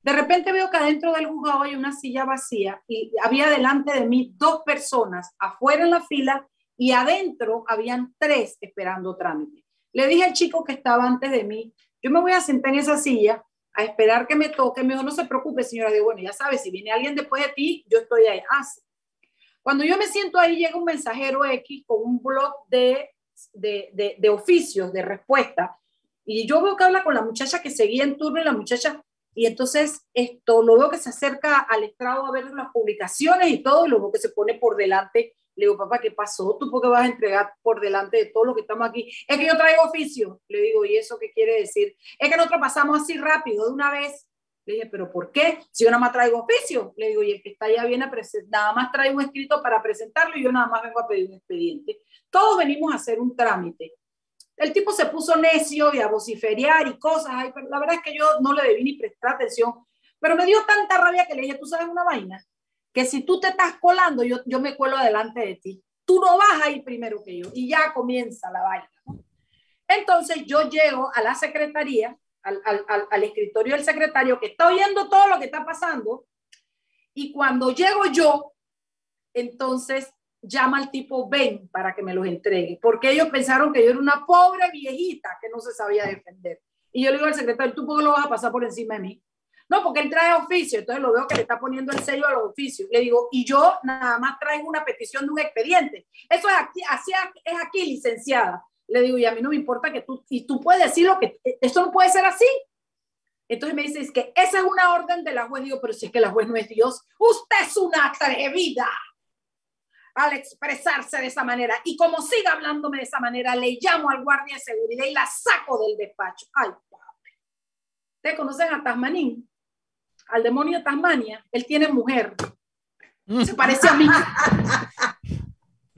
[0.02, 4.08] De repente veo que adentro del juzgado hay una silla vacía y había delante de
[4.08, 6.48] mí dos personas afuera en la fila
[6.78, 9.66] y adentro habían tres esperando trámite.
[9.92, 12.80] Le dije al chico que estaba antes de mí, yo me voy a sentar en
[12.80, 13.44] esa silla
[13.80, 16.72] a esperar que me toque, me no se preocupe, señora, digo, bueno, ya sabes, si
[16.72, 18.42] viene alguien después de ti, yo estoy ahí.
[18.50, 18.62] Ah,
[19.62, 23.10] Cuando yo me siento ahí, llega un mensajero X con un blog de,
[23.54, 25.78] de, de, de oficios, de respuesta,
[26.26, 29.04] y yo veo que habla con la muchacha que seguía en turno y la muchacha,
[29.34, 33.64] y entonces esto, lo veo que se acerca al estrado a ver las publicaciones y
[33.64, 36.58] todo, y lo veo que se pone por delante le digo, papá, ¿qué pasó?
[36.60, 39.12] ¿Tú por qué vas a entregar por delante de todo lo que estamos aquí?
[39.28, 40.42] Es que yo traigo oficio.
[40.48, 41.96] Le digo, ¿y eso qué quiere decir?
[42.18, 44.28] Es que nosotros pasamos así rápido de una vez.
[44.66, 45.60] Le dije, ¿pero por qué?
[45.72, 46.94] Si yo nada más traigo oficio.
[46.96, 49.62] Le digo, y el que está allá viene a presentar, nada más traigo un escrito
[49.62, 52.00] para presentarlo y yo nada más vengo a pedir un expediente.
[52.30, 53.96] Todos venimos a hacer un trámite.
[54.56, 57.32] El tipo se puso necio y a vociferar y cosas.
[57.34, 59.74] Ay, la verdad es que yo no le debí ni prestar atención.
[60.20, 62.46] Pero me dio tanta rabia que le dije, ¿tú sabes una vaina?
[62.94, 65.84] Que si tú te estás colando, yo, yo me cuelo delante de ti.
[66.06, 68.92] Tú no vas a ir primero que yo y ya comienza la vaina.
[69.88, 75.10] Entonces yo llego a la secretaría, al, al, al, escritorio del secretario que está oyendo
[75.10, 76.26] todo lo que está pasando
[77.14, 78.54] y cuando llego yo,
[79.34, 83.92] entonces llama al tipo ven para que me los entregue, porque ellos pensaron que yo
[83.92, 86.62] era una pobre viejita que no se sabía defender.
[86.92, 88.96] Y yo le digo al secretario, ¿tú por qué lo vas a pasar por encima
[88.96, 89.24] de mí?
[89.70, 92.32] No, porque él trae oficio, entonces lo veo que le está poniendo el sello a
[92.32, 92.90] los oficios.
[92.92, 96.08] Le digo, y yo nada más traigo una petición de un expediente.
[96.28, 97.12] Eso es aquí, así
[97.46, 98.66] es aquí, licenciada.
[98.88, 101.20] Le digo, y a mí no me importa que tú, y tú puedes decir lo
[101.20, 102.48] que, esto no puede ser así.
[103.48, 105.64] Entonces me dice, es que esa es una orden de la juez.
[105.64, 108.90] Digo, pero si es que la juez no es Dios, usted es una atrevida
[110.16, 111.76] al expresarse de esa manera.
[111.84, 115.26] Y como siga hablándome de esa manera, le llamo al guardia de seguridad y la
[115.26, 116.48] saco del despacho.
[116.54, 117.32] Ay, papi.
[118.22, 119.49] ¿Te conocen a Tasmanín?
[120.30, 122.36] Al demonio de Tasmania, él tiene mujer.
[123.46, 124.08] Se parece a mí.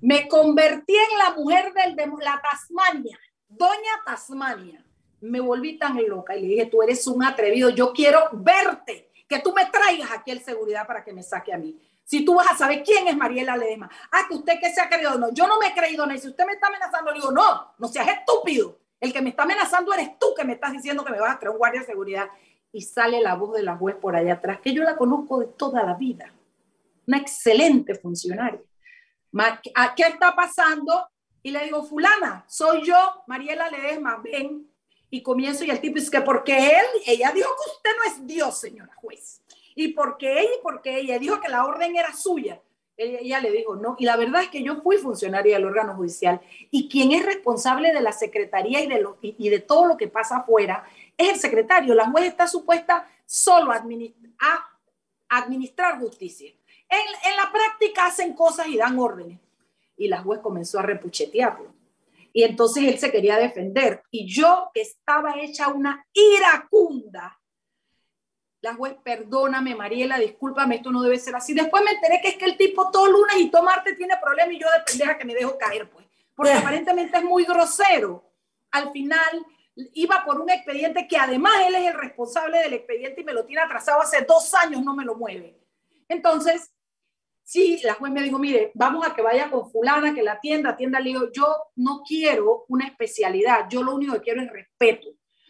[0.01, 4.83] Me convertí en la mujer del demonio, la Tasmania, doña Tasmania.
[5.21, 9.39] Me volví tan loca y le dije, tú eres un atrevido, yo quiero verte, que
[9.39, 11.79] tú me traigas aquí el seguridad para que me saque a mí.
[12.03, 13.89] Si tú vas a saber quién es Mariela Ledema.
[14.11, 15.17] Ah, que usted que se ha creído.
[15.17, 16.11] No, yo no me he creído.
[16.11, 18.79] Y si usted me está amenazando, le digo, no, no seas estúpido.
[18.99, 21.39] El que me está amenazando eres tú que me estás diciendo que me vas a
[21.39, 22.27] traer un guardia de seguridad
[22.73, 25.47] y sale la voz de la juez por allá atrás, que yo la conozco de
[25.47, 26.31] toda la vida.
[27.07, 28.61] Una excelente funcionaria.
[29.95, 31.07] ¿Qué está pasando?
[31.43, 34.67] Y le digo, fulana, soy yo, Mariela Ledesma, ven.
[35.09, 38.27] Y comienzo y el tipo es que porque él, ella dijo que usted no es
[38.27, 39.41] Dios, señora juez.
[39.75, 42.61] Y porque ella y porque ella dijo que la orden era suya.
[42.95, 45.95] Ella, ella, le dijo, no, y la verdad es que yo fui funcionaria del órgano
[45.95, 49.97] judicial y quien es responsable de la secretaría y de, lo, y de todo lo
[49.97, 50.85] que pasa afuera
[51.17, 51.93] es el secretario.
[51.93, 53.83] La juez está supuesta solo a
[55.29, 56.51] administrar justicia.
[56.89, 59.39] En, en, la práctica hacen cosas y dan órdenes.
[59.97, 61.73] Y la juez comenzó a repuchetearlo.
[62.33, 64.03] Y entonces él se quería defender.
[64.09, 67.37] Y yo estaba hecha una iracunda.
[68.61, 71.53] La juez, perdóname, Mariela, discúlpame, esto no debe ser así.
[71.53, 74.53] Después me enteré que es que el tipo todo lunes y todo martes tiene problemas
[74.53, 76.05] y yo de pendeja que me dejo caer, pues.
[76.35, 78.23] Porque aparentemente es muy grosero.
[78.69, 79.45] Al final,
[79.93, 83.45] iba por un expediente que además él es el responsable del expediente y me lo
[83.45, 85.59] tiene atrasado hace dos años, no me lo mueve.
[86.07, 86.73] Entonces,
[87.43, 90.71] sí, la juez me dijo, mire, vamos a que vaya con fulana, que la atienda,
[90.71, 90.99] atienda.
[90.99, 95.07] Le digo, yo no quiero una especialidad, yo lo único que quiero es respeto.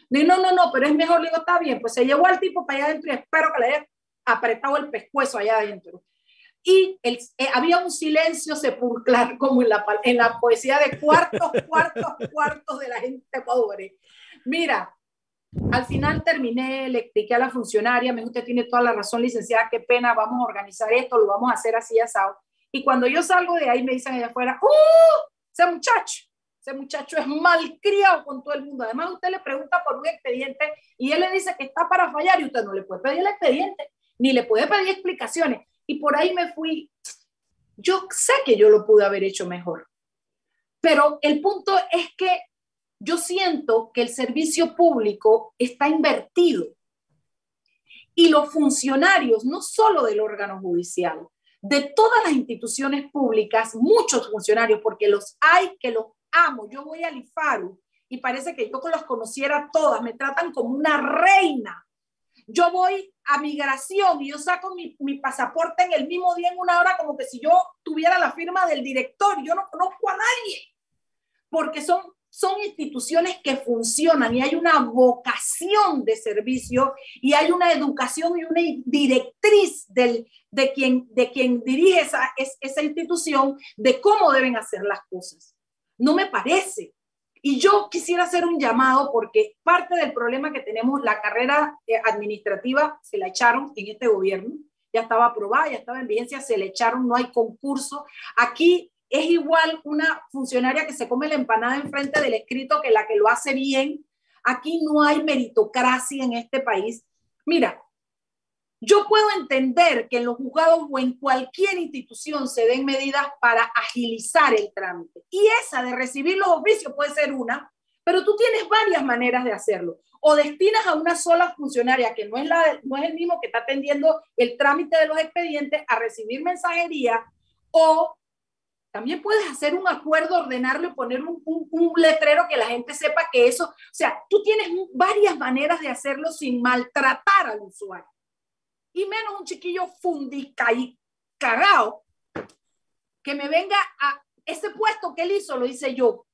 [0.10, 2.40] Digo, no, no, no, pero es mejor, le digo, está bien, pues se llevó al
[2.40, 3.88] tipo para allá adentro y espero que le haya
[4.26, 6.04] apretado el pescuezo allá adentro.
[6.64, 11.52] Y el, eh, había un silencio sepulcral, como en la, en la poesía de cuartos,
[11.68, 13.98] cuartos, cuartos de la gente pobre.
[14.46, 14.96] Mira,
[15.72, 19.22] al final terminé, le expliqué a la funcionaria, me dijo, usted tiene toda la razón,
[19.22, 22.38] licenciada, qué pena, vamos a organizar esto, lo vamos a hacer así, asado.
[22.72, 25.32] Y cuando yo salgo de ahí, me dicen allá afuera, ¡uh!
[25.52, 26.24] Ese muchacho,
[26.62, 28.86] ese muchacho es malcriado con todo el mundo.
[28.86, 32.40] Además, usted le pregunta por un expediente y él le dice que está para fallar
[32.40, 35.68] y usted no le puede pedir el expediente, ni le puede pedir explicaciones.
[35.86, 36.90] Y por ahí me fui
[37.76, 39.88] Yo sé que yo lo pude haber hecho mejor,
[40.80, 42.40] pero el punto es que
[43.04, 46.68] yo siento que el servicio público está invertido
[48.14, 51.28] y los funcionarios, no solo del órgano judicial,
[51.62, 56.70] de todas las instituciones públicas, muchos funcionarios, porque los hay que los amo.
[56.70, 61.02] Yo voy al IFARU y parece que yo los conociera todas, me tratan como una
[61.02, 61.84] reina.
[62.46, 66.60] Yo voy a migración y yo saco mi, mi, pasaporte en el mismo día, en
[66.60, 69.38] una hora, como que si yo tuviera la firma del director.
[69.44, 70.76] Yo no conozco a nadie,
[71.50, 72.02] porque son
[72.32, 78.46] son instituciones que funcionan y hay una vocación de servicio y hay una educación y
[78.46, 84.82] una directriz del, de, quien, de quien dirige esa, esa institución de cómo deben hacer
[84.84, 85.56] las cosas.
[85.98, 86.94] No me parece.
[87.42, 91.96] Y yo quisiera hacer un llamado porque parte del problema que tenemos, la carrera eh,
[92.06, 94.54] administrativa se la echaron en este gobierno,
[94.94, 98.06] ya estaba aprobada, ya estaba en vigencia, se le echaron, no hay concurso.
[98.38, 103.06] Aquí es igual una funcionaria que se come la empanada enfrente del escrito que la
[103.06, 104.06] que lo hace bien.
[104.44, 107.06] Aquí no hay meritocracia en este país.
[107.46, 107.84] Mira,
[108.80, 113.64] yo puedo entender que en los juzgados o en cualquier institución se den medidas para
[113.64, 115.24] agilizar el trámite.
[115.30, 117.72] Y esa de recibir los oficios puede ser una,
[118.04, 120.00] pero tú tienes varias maneras de hacerlo.
[120.22, 123.48] O destinas a una sola funcionaria, que no es, la, no es el mismo que
[123.48, 127.24] está atendiendo el trámite de los expedientes, a recibir mensajería,
[127.72, 128.16] o
[128.92, 131.42] también puedes hacer un acuerdo, ordenarlo poner un,
[131.96, 136.32] letrero que la gente sepa que eso, o sea, tú tienes varias maneras de hacerlo
[136.32, 138.08] sin maltratar al usuario.
[138.94, 141.00] Y menos un chiquillo fundica y
[141.38, 142.04] cagado
[143.24, 146.26] que me venga a ese puesto que él hizo, lo hice yo.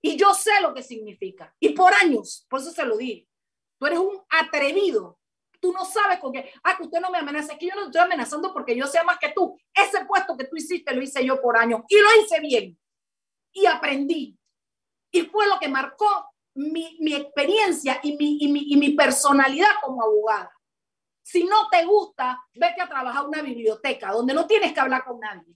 [0.00, 1.54] Y yo sé lo que significa.
[1.60, 3.28] Y por años, por eso se lo di.
[3.78, 5.17] Tú eres un atrevido
[5.60, 6.50] Tú no sabes con qué.
[6.62, 7.52] Ah, que usted no me amenaza.
[7.52, 9.58] Es que yo no estoy amenazando porque yo sea más que tú.
[9.74, 12.78] Ese puesto que tú hiciste lo hice yo por años y lo hice bien.
[13.52, 14.38] Y aprendí.
[15.10, 16.06] Y fue lo que marcó
[16.54, 20.52] mi, mi experiencia y mi, y, mi, y mi personalidad como abogada.
[21.22, 25.04] Si no te gusta, vete a trabajar en una biblioteca donde no tienes que hablar
[25.04, 25.54] con nadie.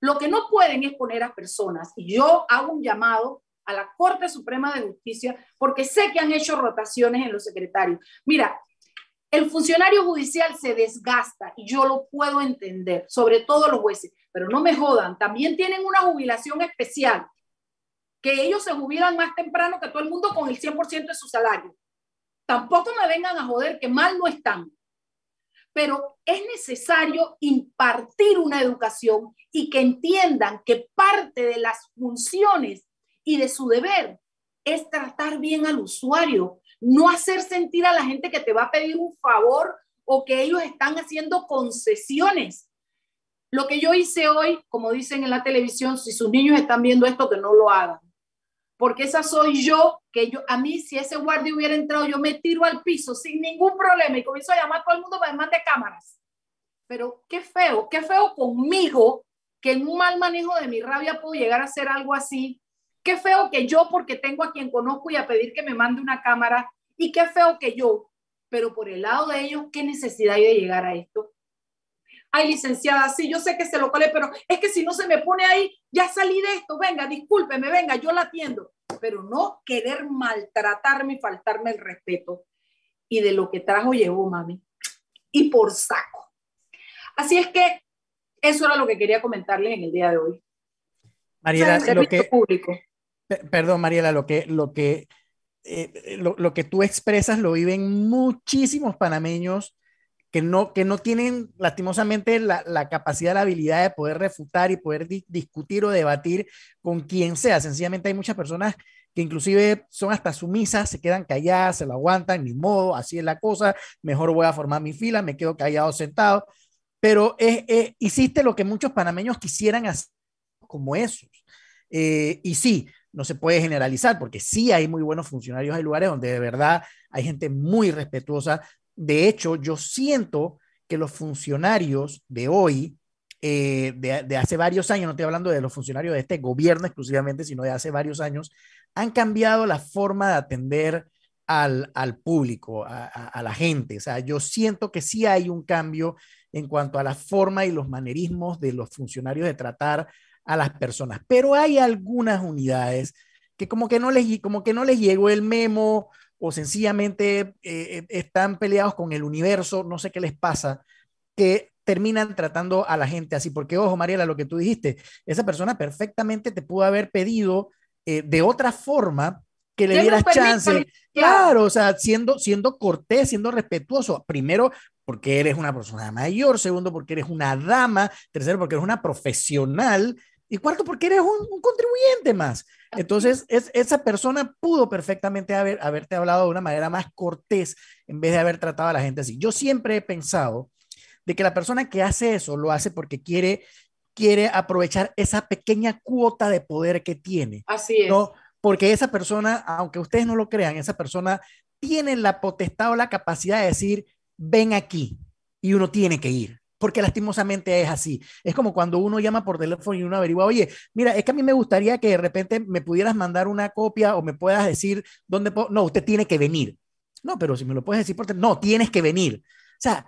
[0.00, 1.92] Lo que no pueden es poner a personas.
[1.96, 6.32] Y yo hago un llamado a la Corte Suprema de Justicia porque sé que han
[6.32, 8.00] hecho rotaciones en los secretarios.
[8.24, 8.60] Mira,
[9.36, 14.48] el funcionario judicial se desgasta y yo lo puedo entender, sobre todo los jueces, pero
[14.48, 17.26] no me jodan, también tienen una jubilación especial,
[18.22, 21.28] que ellos se jubilan más temprano que todo el mundo con el 100% de su
[21.28, 21.76] salario.
[22.46, 24.70] Tampoco me vengan a joder que mal no están,
[25.72, 32.88] pero es necesario impartir una educación y que entiendan que parte de las funciones
[33.22, 34.18] y de su deber
[34.64, 38.70] es tratar bien al usuario, no hacer sentir a la gente que te va a
[38.70, 42.70] pedir un favor o que ellos están haciendo concesiones.
[43.50, 47.06] Lo que yo hice hoy, como dicen en la televisión, si sus niños están viendo
[47.06, 48.00] esto, que no lo hagan.
[48.76, 52.34] Porque esa soy yo, que yo, a mí, si ese guardia hubiera entrado, yo me
[52.34, 55.32] tiro al piso sin ningún problema y comienzo a llamar a todo el mundo para
[55.32, 56.20] que mande cámaras.
[56.86, 59.24] Pero qué feo, qué feo conmigo
[59.60, 62.60] que en un mal manejo de mi rabia puedo llegar a hacer algo así
[63.06, 66.02] Qué feo que yo, porque tengo a quien conozco y a pedir que me mande
[66.02, 68.10] una cámara, y qué feo que yo,
[68.48, 71.32] pero por el lado de ellos, ¿qué necesidad hay de llegar a esto?
[72.32, 75.06] Ay, licenciada, sí, yo sé que se lo cole, pero es que si no se
[75.06, 78.72] me pone ahí, ya salí de esto, venga, discúlpeme, venga, yo la atiendo.
[79.00, 82.42] Pero no querer maltratarme y faltarme el respeto.
[83.08, 84.60] Y de lo que trajo llegó, mami.
[85.30, 86.32] Y por saco.
[87.14, 87.84] Así es que
[88.42, 90.42] eso era lo que quería comentarles en el día de hoy.
[91.40, 92.76] Mariela, lo que, público.
[93.28, 95.08] Perdón, Mariela, lo que, lo que,
[95.64, 99.76] eh, lo, que tú expresas lo viven muchísimos panameños
[100.30, 104.76] que no, que no tienen lastimosamente la, la capacidad, la habilidad de poder refutar y
[104.76, 106.46] poder discutir o debatir
[106.82, 107.60] con quien sea.
[107.60, 108.76] Sencillamente hay muchas personas
[109.14, 113.24] que inclusive son hasta sumisas, se quedan calladas, se lo aguantan, ni modo, así es
[113.24, 116.46] la cosa, mejor voy a formar mi fila, me quedo callado sentado.
[117.00, 120.08] Pero eh, hiciste lo que muchos panameños quisieran hacer
[120.60, 121.30] como esos.
[121.90, 126.10] Eh, y sí, no se puede generalizar porque sí hay muy buenos funcionarios, hay lugares
[126.10, 128.60] donde de verdad hay gente muy respetuosa.
[128.94, 132.98] De hecho, yo siento que los funcionarios de hoy,
[133.40, 137.42] eh, de, hace varios años, no estoy hablando de los funcionarios de este gobierno exclusivamente,
[137.44, 138.52] sino de hace varios años,
[138.94, 141.06] han cambiado la forma de atender
[141.46, 143.96] al, público, a, a, la gente.
[143.96, 146.16] O sea, yo siento que sí hay un cambio
[146.52, 150.06] en cuanto a la forma y los manerismos de los funcionarios de tratar
[150.46, 151.20] a las personas.
[151.28, 153.14] Pero hay algunas unidades
[153.56, 158.06] que como que no les, como que no les llegó el memo o sencillamente eh,
[158.08, 160.82] están peleados con el universo, no sé qué les pasa,
[161.34, 165.46] que terminan tratando a la gente así, porque ojo, Mariela, lo que tú dijiste, esa
[165.46, 167.70] persona perfectamente te pudo haber pedido
[168.04, 169.42] eh, de otra forma
[169.76, 170.86] que le dieras chance.
[171.12, 174.24] Claro, o sea, siendo, siendo cortés, siendo respetuoso.
[174.26, 174.72] Primero,
[175.04, 176.58] porque eres una persona mayor.
[176.58, 178.10] Segundo, porque eres una dama.
[178.32, 180.16] Tercero, porque eres una profesional.
[180.48, 182.64] Y cuarto, porque eres un, contribuyente más.
[182.92, 187.74] Entonces, es, esa persona pudo perfectamente haber, haberte hablado de una manera más cortés
[188.06, 189.38] en vez de haber tratado a la gente así.
[189.38, 190.70] Yo siempre he pensado
[191.24, 193.64] de que la persona que hace eso lo hace porque quiere,
[194.14, 197.64] quiere aprovechar esa pequeña cuota de poder que tiene.
[197.66, 198.08] Así es.
[198.08, 198.32] ¿no?
[198.60, 201.40] Porque esa persona, aunque ustedes no lo crean, esa persona
[201.80, 205.18] tiene la potestad o la capacidad de decir, ven aquí,
[205.60, 208.22] y uno tiene que ir porque lastimosamente es así.
[208.44, 211.34] Es como cuando uno llama por teléfono y uno averigua, oye, mira, es que a
[211.34, 215.04] mí me gustaría que de repente me pudieras mandar una copia o me puedas decir
[215.26, 215.68] dónde puedo.
[215.70, 216.76] No, usted tiene que venir.
[217.22, 219.42] No, pero si me lo puedes decir por teléfono, no, tienes que venir.
[219.44, 220.06] O sea,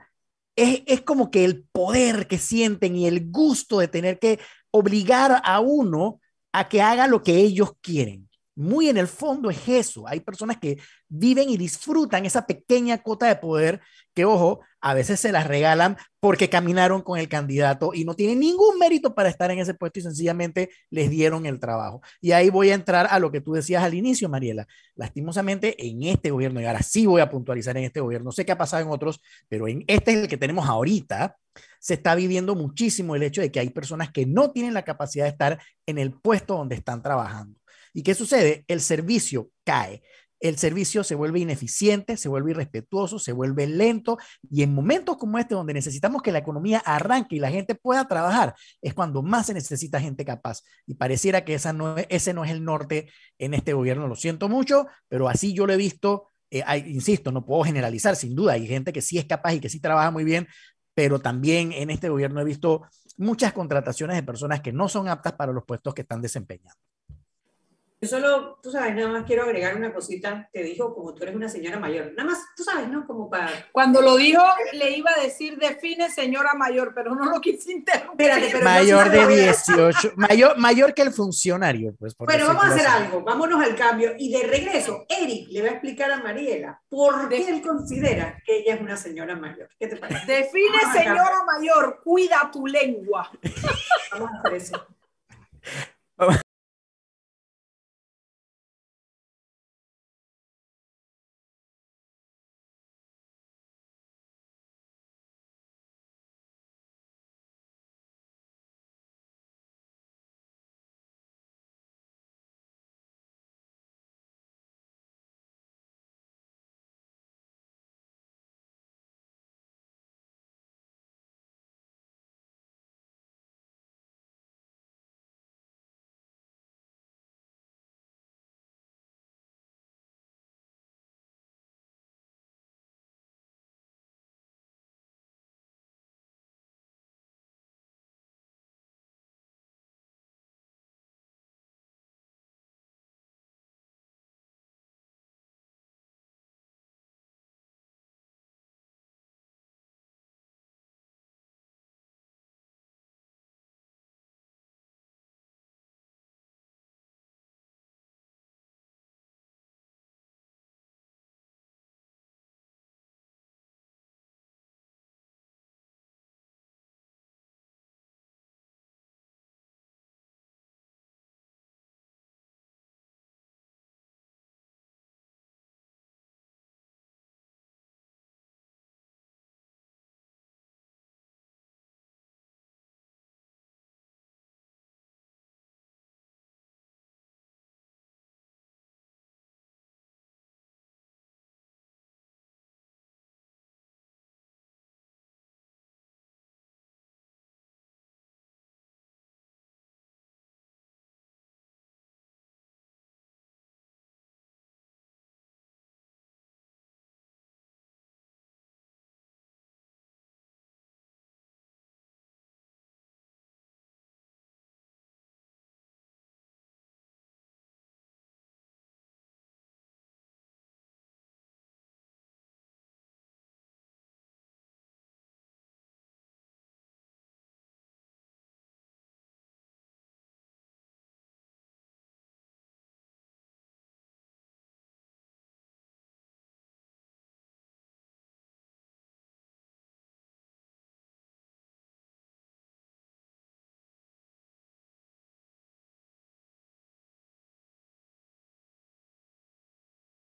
[0.57, 4.39] es, es como que el poder que sienten y el gusto de tener que
[4.71, 6.21] obligar a uno
[6.53, 8.28] a que haga lo que ellos quieren
[8.59, 10.09] muy en el fondo es eso.
[10.09, 10.79] Hay personas que
[11.09, 13.81] viven y disfrutan esa pequeña cuota de poder
[14.15, 18.41] que, ojo, a veces se las regalan porque caminaron con el candidato y no tienen
[18.41, 22.01] ningún mérito para estar en ese puesto y sencillamente les dieron el trabajo.
[22.21, 24.67] Y ahí voy a entrar a lo que tú decías al inicio, Mariela.
[24.97, 28.53] Lastimosamente, en este gobierno, y ahora sí voy a puntualizar en este gobierno, sé qué
[28.53, 31.37] ha pasado en otros, pero en este es el que tenemos ahorita,
[31.79, 35.25] se está viviendo muchísimo el hecho de que hay personas que no tienen la capacidad
[35.25, 37.58] de estar en el puesto donde están trabajando.
[37.99, 38.65] ¿Y qué sucede?
[38.69, 40.05] El servicio cae.
[40.39, 44.19] El servicio se vuelve ineficiente, se vuelve irrespetuoso, se vuelve lento
[44.49, 48.07] y en momentos como este donde necesitamos que la economía arranque y la gente pueda
[48.07, 50.63] trabajar, es cuando más se necesita gente capaz.
[50.87, 54.07] Y pareciera que no, ese no es el norte en este gobierno.
[54.07, 56.29] Lo siento mucho, pero así yo lo he visto.
[56.53, 59.69] Eh, insisto, no puedo generalizar, sin duda, hay gente que sí es capaz y que
[59.69, 60.47] sí trabaja muy bien,
[60.95, 62.83] pero también en este gobierno he visto
[63.17, 66.88] muchas contrataciones de personas que no son aptas para los puestos que están desempeñando.
[68.01, 70.49] Yo solo, tú sabes, nada más quiero agregar una cosita.
[70.53, 72.13] Te dijo como tú eres una señora mayor.
[72.17, 73.05] Nada más, tú sabes, ¿no?
[73.05, 73.51] Como para.
[73.73, 74.41] Cuando lo dijo,
[74.73, 78.31] le iba a decir define señora mayor, pero no lo quise interrumpir.
[78.31, 82.15] Espérate, mayor de 18, mayor, mayor que el funcionario, pues.
[82.17, 83.23] Bueno, vamos a hacer algo.
[83.23, 84.13] Vámonos al cambio.
[84.17, 88.59] Y de regreso, Eric le va a explicar a Mariela por qué él considera que
[88.59, 89.71] ella es una señora mayor.
[89.77, 90.25] ¿Qué te parece?
[90.25, 93.29] Define señora mayor, cuida tu lengua.
[94.13, 94.87] Vamos a hacer eso.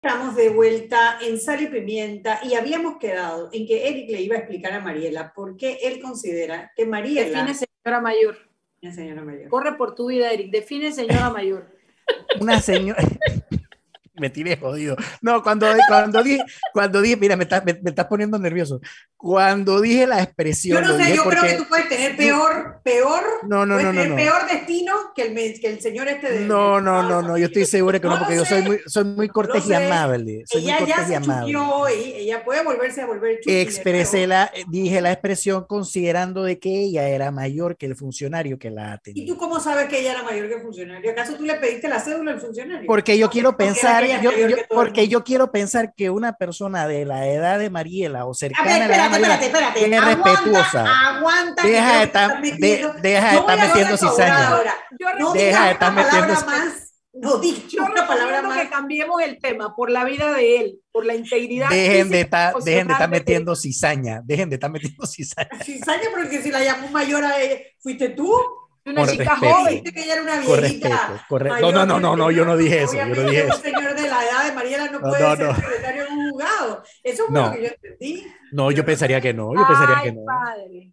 [0.00, 4.36] Estamos de vuelta en Sal y Pimienta y habíamos quedado en que Eric le iba
[4.36, 7.26] a explicar a Mariela por qué él considera que Mariela...
[7.26, 8.36] Define señora mayor.
[8.80, 9.48] señora mayor.
[9.48, 10.52] Corre por tu vida, Eric.
[10.52, 11.66] Define señora mayor.
[12.40, 13.02] Una señora...
[14.14, 14.96] me tiré jodido.
[15.20, 18.80] No, cuando, cuando dije, cuando dije, mira, me estás, me, estás poniendo nervioso.
[19.20, 20.80] Cuando dije la expresión.
[20.80, 24.14] Yo no sé, yo creo que tú puedes tener peor, peor, no, no, no, no,
[24.14, 26.40] peor destino que el, que el señor este de.
[26.46, 29.28] No, no, no, no, yo estoy seguro que no, porque yo soy muy, soy muy
[29.28, 30.44] cortés y amable.
[30.46, 31.52] Soy ella muy ya se amable.
[31.98, 36.70] y ella puede volverse a volver chuki, Expresé la, dije la expresión considerando de que
[36.70, 39.24] ella era mayor que el funcionario que la atendió.
[39.24, 41.10] ¿Y tú cómo sabes que ella era mayor que el funcionario?
[41.10, 42.86] ¿Acaso tú le pediste la cédula al funcionario?
[42.86, 44.04] Porque yo quiero pensar
[44.70, 48.78] porque yo quiero pensar que una persona de la edad de Mariela o cercana a,
[48.78, 50.84] la edad de Mariela espérate, es respetuosa.
[51.16, 51.62] Aguanta.
[51.62, 54.50] Deja de estar, de, deja de estar metiendo cizaña.
[55.18, 56.88] No deja de estar metiendo más.
[57.20, 58.60] No dicho una palabra más.
[58.60, 61.68] que cambiemos el tema por la vida de él, por la integridad.
[61.68, 65.50] Dejen de estar, dejen de estar metiendo cizaña, dejen de estar metiendo cizaña.
[65.64, 68.32] Cizaña, porque si la llamó mayor a ella, ¿fuiste tú?
[68.88, 69.84] Una chica joven.
[69.84, 71.24] que ella era una viejita.
[71.28, 72.96] Correcto, No, no, no, no, yo no dije eso.
[72.96, 73.56] Yo no dije eso.
[73.58, 76.82] Señor de la edad de Mariela no, puede ser secretario de un juzgado.
[77.02, 78.26] Eso fue lo que yo entendí.
[78.52, 79.54] No, yo pensaría que no.
[79.54, 80.24] Yo pensaría que no.
[80.24, 80.92] Padre.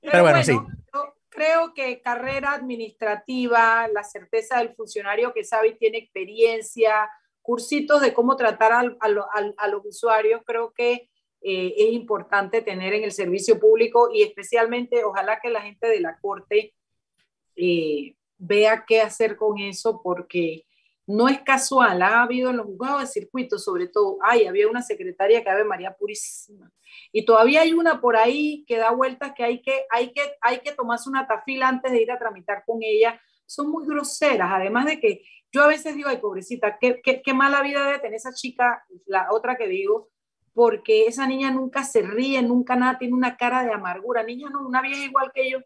[0.00, 0.52] Pero, bueno, sí.
[0.52, 7.08] Yo creo que carrera administrativa, la certeza del funcionario que sabe y tiene experiencia,
[7.42, 11.08] cursitos de cómo tratar a, a, los usuarios, creo que
[11.42, 16.00] eh, es importante tener en el servicio público y especialmente ojalá que la gente de
[16.00, 16.74] la Corte
[17.56, 20.66] eh, vea qué hacer con eso porque
[21.06, 24.82] no es casual, ha habido en los juzgados de circuito, sobre todo, ay, había una
[24.82, 26.70] secretaria que había María Purísima,
[27.12, 30.60] y todavía hay una por ahí que da vueltas que hay que, hay que, hay
[30.60, 34.86] que tomarse una tafila antes de ir a tramitar con ella, son muy groseras, además
[34.86, 35.22] de que
[35.52, 38.84] yo a veces digo, ay, pobrecita, qué, qué, qué mala vida debe tener esa chica,
[39.06, 40.10] la otra que digo,
[40.52, 44.66] porque esa niña nunca se ríe, nunca nada, tiene una cara de amargura, niña no,
[44.66, 45.58] una vieja igual que yo,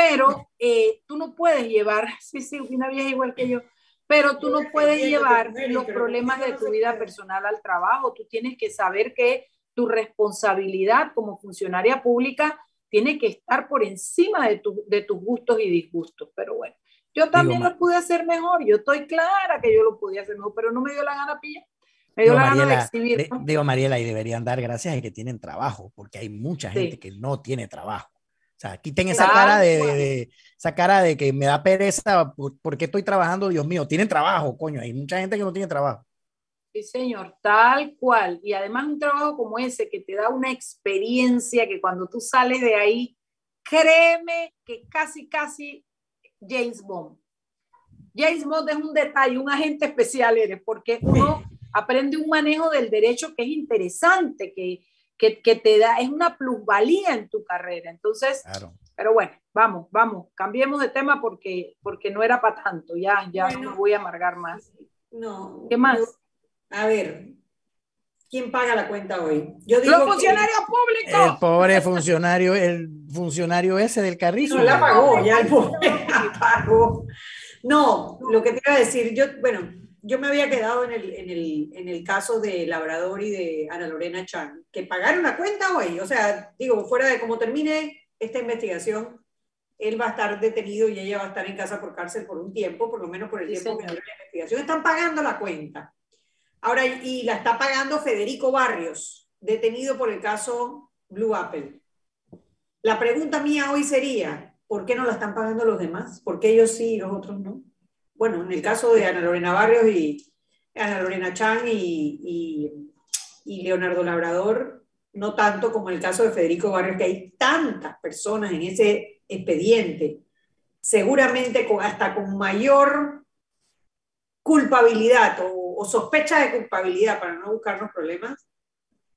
[0.00, 3.60] pero eh, tú no puedes llevar, sí, sí, una vieja igual que yo,
[4.06, 8.14] pero tú no puedes llevar los problemas de tu vida personal al trabajo.
[8.14, 14.48] Tú tienes que saber que tu responsabilidad como funcionaria pública tiene que estar por encima
[14.48, 16.30] de, de tus gustos y disgustos.
[16.34, 16.74] Pero bueno,
[17.14, 18.64] yo también lo pude hacer mejor.
[18.64, 21.38] Yo estoy clara que yo lo podía hacer mejor, pero no me dio la gana
[21.38, 21.64] pillar.
[22.16, 23.28] Me dio la gana de exhibir.
[23.42, 27.12] Digo, Mariela, y deberían dar gracias a que tienen trabajo, porque hay mucha gente que
[27.12, 28.19] no tiene trabajo.
[28.60, 33.02] O sea, quiten esa cara de, esa cara de que me da pereza porque estoy
[33.02, 36.04] trabajando, Dios mío, tienen trabajo, coño, hay mucha gente que no tiene trabajo.
[36.70, 38.38] Sí, señor, tal cual.
[38.42, 42.60] Y además un trabajo como ese que te da una experiencia que cuando tú sales
[42.60, 43.16] de ahí,
[43.62, 45.82] créeme que casi, casi
[46.38, 47.16] James Bond.
[48.14, 51.42] James Bond es un detalle, un agente especial eres, porque uno
[51.72, 54.84] aprende un manejo del derecho que es interesante, que,
[55.20, 57.90] que, te da, es una plusvalía en tu carrera.
[57.90, 58.42] Entonces,
[58.96, 63.48] pero bueno, vamos, vamos, cambiemos de tema porque, porque no era para tanto, ya, ya
[63.50, 64.72] no me voy a amargar más.
[65.10, 65.66] No.
[65.68, 66.00] ¿Qué más?
[66.72, 67.32] a ver,
[68.30, 69.54] ¿quién paga la cuenta hoy?
[69.66, 71.32] Yo digo Los funcionarios públicos.
[71.32, 74.56] El pobre funcionario, el funcionario ese del carrizo.
[74.56, 77.06] No la pagó, ya el pobre la pagó.
[77.64, 81.14] No, lo que te iba a decir, yo, bueno, yo me había quedado en el,
[81.14, 85.36] en, el, en el, caso de Labrador y de Ana Lorena Chan, que pagaron la
[85.36, 86.00] cuenta hoy.
[86.00, 89.24] O sea, digo, fuera de cómo termine esta investigación,
[89.78, 92.38] él va a estar detenido y ella va a estar en casa por cárcel por
[92.38, 94.60] un tiempo, por lo menos por el tiempo que dure la investigación.
[94.60, 95.94] Están pagando la cuenta.
[96.60, 101.80] Ahora, y la está pagando Federico Barrios, detenido por el caso Blue Apple.
[102.82, 106.20] La pregunta mía hoy sería, ¿por qué no la están pagando los demás?
[106.20, 107.62] ¿Por qué ellos sí y los otros no?
[108.20, 110.30] Bueno, en el caso de Ana Lorena Barrios y
[110.74, 112.92] Ana Lorena Chan y,
[113.46, 118.52] Leonardo Labrador, no tanto como en el caso de Federico Barrios, que hay tantas personas
[118.52, 120.20] en ese expediente,
[120.82, 123.24] seguramente hasta con mayor
[124.42, 128.46] culpabilidad o, sospecha de culpabilidad para no buscar los problemas,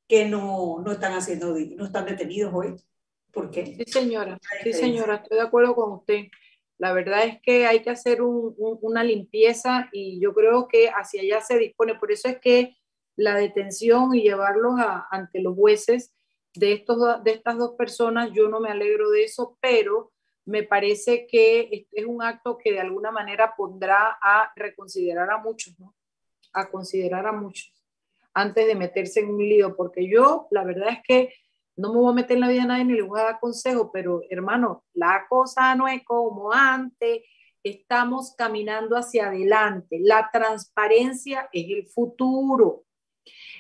[0.07, 2.81] que no, no están haciendo, no están detenidos hoy.
[3.33, 3.65] ¿Por qué?
[3.65, 6.27] Sí, señora, sí, señora, estoy de acuerdo con usted.
[6.83, 11.39] La verdad es que hay que hacer una limpieza y yo creo que hacia allá
[11.39, 11.95] se dispone.
[11.95, 12.75] Por eso es que
[13.15, 14.73] la detención y llevarlos
[15.09, 16.13] ante los jueces
[16.53, 20.11] de, estos, de estas dos personas, yo no me alegro de eso, pero
[20.43, 25.79] me parece que es un acto que de alguna manera pondrá a reconsiderar a muchos,
[25.79, 25.95] ¿no?
[26.51, 27.71] A considerar a muchos
[28.33, 31.33] antes de meterse en un lío, porque yo, la verdad es que
[31.75, 33.39] no me voy a meter en la vida de nadie ni le voy a dar
[33.39, 37.21] consejo, pero hermano, la cosa no es como antes,
[37.63, 39.99] estamos caminando hacia adelante.
[40.01, 42.83] La transparencia es el futuro.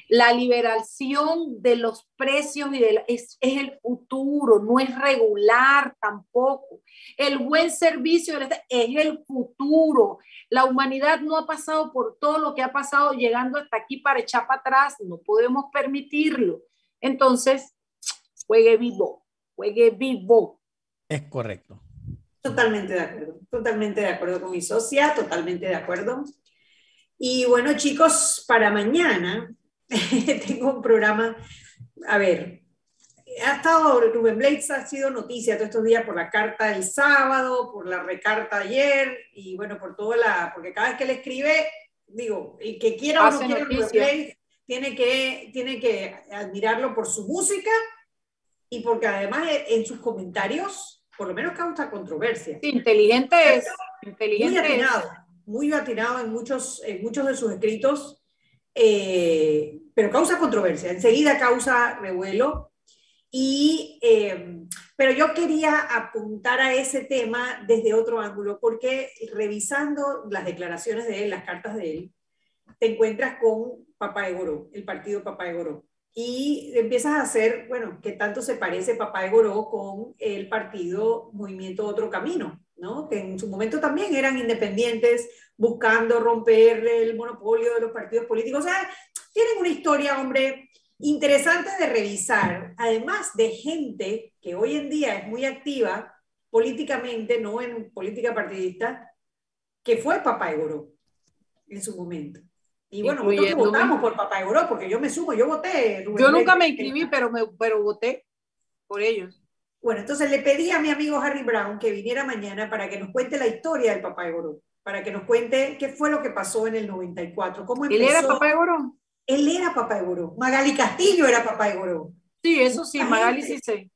[0.09, 6.81] La liberación de los precios y es, es, el futuro, no es regular tampoco.
[7.17, 8.37] El buen servicio
[8.69, 10.19] es el futuro.
[10.49, 14.19] La humanidad no ha pasado por todo lo que ha pasado llegando hasta aquí para
[14.19, 14.97] echar para atrás.
[14.99, 16.61] No podemos permitirlo.
[16.99, 17.73] Entonces,
[18.53, 19.25] juegue vivo,
[19.55, 20.61] juegue vivo.
[21.09, 21.81] Es correcto.
[22.39, 26.23] Totalmente de acuerdo, totalmente de acuerdo con mi socia, totalmente de acuerdo.
[27.17, 29.51] Y bueno, chicos, para mañana
[30.47, 31.35] tengo un programa,
[32.07, 32.61] a ver,
[33.43, 37.71] ha estado Rubén Blades, ha sido noticia todos estos días por la carta del sábado,
[37.73, 41.71] por la recarta ayer, y bueno, por toda la, porque cada vez que le escribe,
[42.05, 44.37] digo, el que quiera o no quiera Rubén Blades,
[44.67, 47.71] tiene que, tiene que admirarlo por su música
[48.77, 52.59] y porque además en sus comentarios, por lo menos causa controversia.
[52.61, 53.67] inteligente es.
[54.01, 55.11] Inteligente muy atinado,
[55.45, 58.23] muy atinado en muchos, en muchos de sus escritos
[58.75, 62.71] eh, pero causa controversia, enseguida causa revuelo.
[63.29, 64.65] Y, eh,
[64.95, 71.23] pero yo quería apuntar a ese tema desde otro ángulo, porque revisando las declaraciones de
[71.23, 72.13] él, las cartas de él,
[72.79, 75.85] te encuentras con Papá Egoró, el partido Papá Egoró.
[76.13, 81.85] Y empiezas a hacer, bueno, ¿qué tanto se parece Papá Egoró con el partido Movimiento
[81.87, 82.63] Otro Camino?
[82.83, 83.07] ¿no?
[83.07, 88.65] que en su momento también eran independientes, buscando romper el monopolio de los partidos políticos.
[88.65, 88.89] O sea,
[89.33, 95.27] tienen una historia, hombre, interesante de revisar, además de gente que hoy en día es
[95.27, 96.13] muy activa
[96.49, 99.09] políticamente, no en política partidista,
[99.81, 100.89] que fue Papá Egoró
[101.67, 102.41] en su momento.
[102.93, 106.05] Y bueno, nosotros votamos por Papá Egoró, porque yo me sumo, yo voté.
[106.05, 108.23] yo nunca me inscribí, pero, me, pero voté
[108.85, 109.41] por ellos.
[109.81, 113.09] Bueno, entonces le pedí a mi amigo Harry Brown que viniera mañana para que nos
[113.09, 116.67] cuente la historia del Papá Egoró, para que nos cuente qué fue lo que pasó
[116.67, 118.03] en el 94, cómo empezó.
[118.03, 118.95] ¿Él era Papá Egoró?
[119.25, 120.35] Él era Papá Egoró.
[120.37, 122.11] Magali Castillo era Papá Egoró.
[122.43, 123.89] Sí, eso sí, Magali sí sé.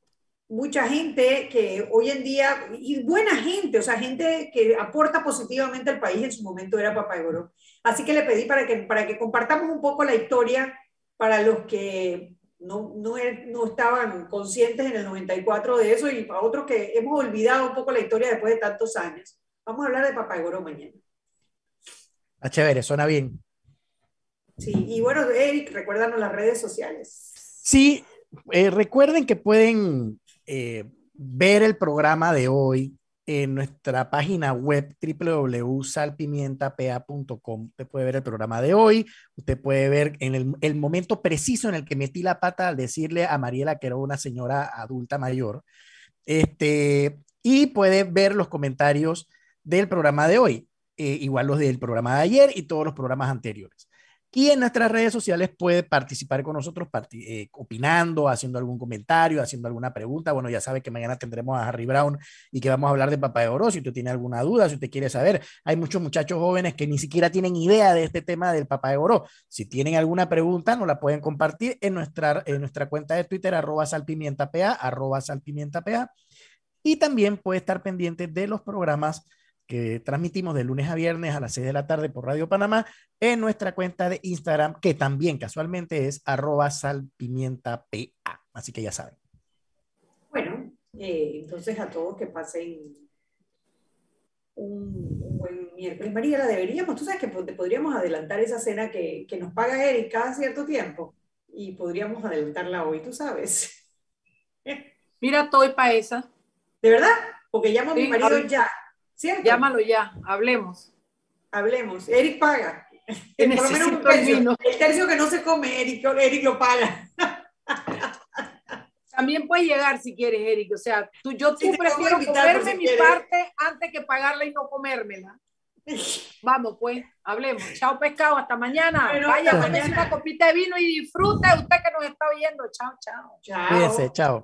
[0.50, 5.92] Mucha gente que hoy en día, y buena gente, o sea, gente que aporta positivamente
[5.92, 7.52] al país en su momento era Papá Egoró.
[7.88, 10.78] Así que le pedí para que, para que compartamos un poco la historia
[11.16, 13.16] para los que no, no,
[13.46, 17.74] no, estaban conscientes en el 94 de eso y para otros que hemos olvidado un
[17.74, 19.40] poco la historia después de tantos años.
[19.66, 20.92] Vamos a hablar de Papá Egoro mañana.
[22.42, 23.42] A ah, chévere, suena bien.
[24.58, 27.32] Sí, y bueno, Eric, recuérdanos las redes sociales.
[27.64, 28.04] Sí,
[28.52, 30.84] eh, recuerden que pueden eh,
[31.14, 32.97] ver el programa de hoy
[33.28, 37.68] en nuestra página web www.salpimientapa.com.
[37.68, 39.06] Usted puede ver el programa de hoy,
[39.36, 43.26] usted puede ver en el, momento preciso en el que metí la pata al decirle
[43.26, 45.66] a Mariela que era una señora adulta mayor,
[46.26, 49.28] este, y puede ver los comentarios
[49.64, 53.30] del programa de hoy, eh, igual los del programa de ayer y todos los programas
[53.30, 53.87] anteriores.
[54.32, 59.68] Y en nuestras redes sociales puede participar con nosotros, eh, opinando, haciendo algún comentario, haciendo
[59.68, 60.34] alguna pregunta.
[60.34, 62.20] Bueno, ya sabe que mañana tendremos a Harry Brown
[62.52, 63.72] y que vamos a hablar de Papá de Oro.
[63.72, 66.98] Si usted tiene alguna duda, si usted quiere saber, hay muchos muchachos jóvenes que ni
[66.98, 69.26] siquiera tienen idea de este tema del Papá de Oro.
[69.48, 73.56] Si tienen alguna pregunta, nos la pueden compartir en nuestra, en nuestra cuenta de Twitter,
[73.56, 76.12] arroba salpimientapa, arroba salpimientapa.
[76.84, 79.24] Y también puede estar pendiente de los programas
[79.68, 82.86] que transmitimos de lunes a viernes a las 6 de la tarde por Radio Panamá
[83.20, 87.86] en nuestra cuenta de Instagram, que también casualmente es arroba salpimientapa.
[88.54, 89.16] Así que ya saben.
[90.32, 92.94] Bueno, eh, entonces a todos que pasen
[94.56, 96.14] un, buen miércoles.
[96.14, 100.12] María, la deberíamos, tú sabes que podríamos adelantar esa cena que, que nos paga Eric
[100.12, 101.14] cada cierto tiempo
[101.50, 103.86] y podríamos adelantarla hoy, tú sabes.
[105.22, 106.30] Mira, estoy para esa.
[106.82, 107.14] ¿De verdad?
[107.52, 108.70] Porque llamo a mi marido ya
[109.44, 110.94] Llámalo ya, hablemos.
[111.52, 112.08] Hablemos.
[112.10, 112.88] Eric paga.
[113.38, 114.58] Por lo menos un tercio.
[114.60, 117.10] El tercio que no se come, Eric, Eric lo paga.
[119.12, 120.74] También puedes llegar si quieres, Eric.
[120.74, 125.40] O sea, tú, yo tú prefiero comerme mi parte antes que pagarla y no comérmela.
[126.44, 127.64] Vamos, pues, hablemos.
[127.76, 128.38] Chao, pescado.
[128.38, 129.12] Hasta mañana.
[129.26, 129.86] Vaya, mañana.
[129.88, 132.64] una copita de vino y disfrute usted que nos está oyendo.
[132.72, 133.40] Chao, chao.
[133.42, 133.68] Chao.
[133.70, 134.44] Cuídense, chao.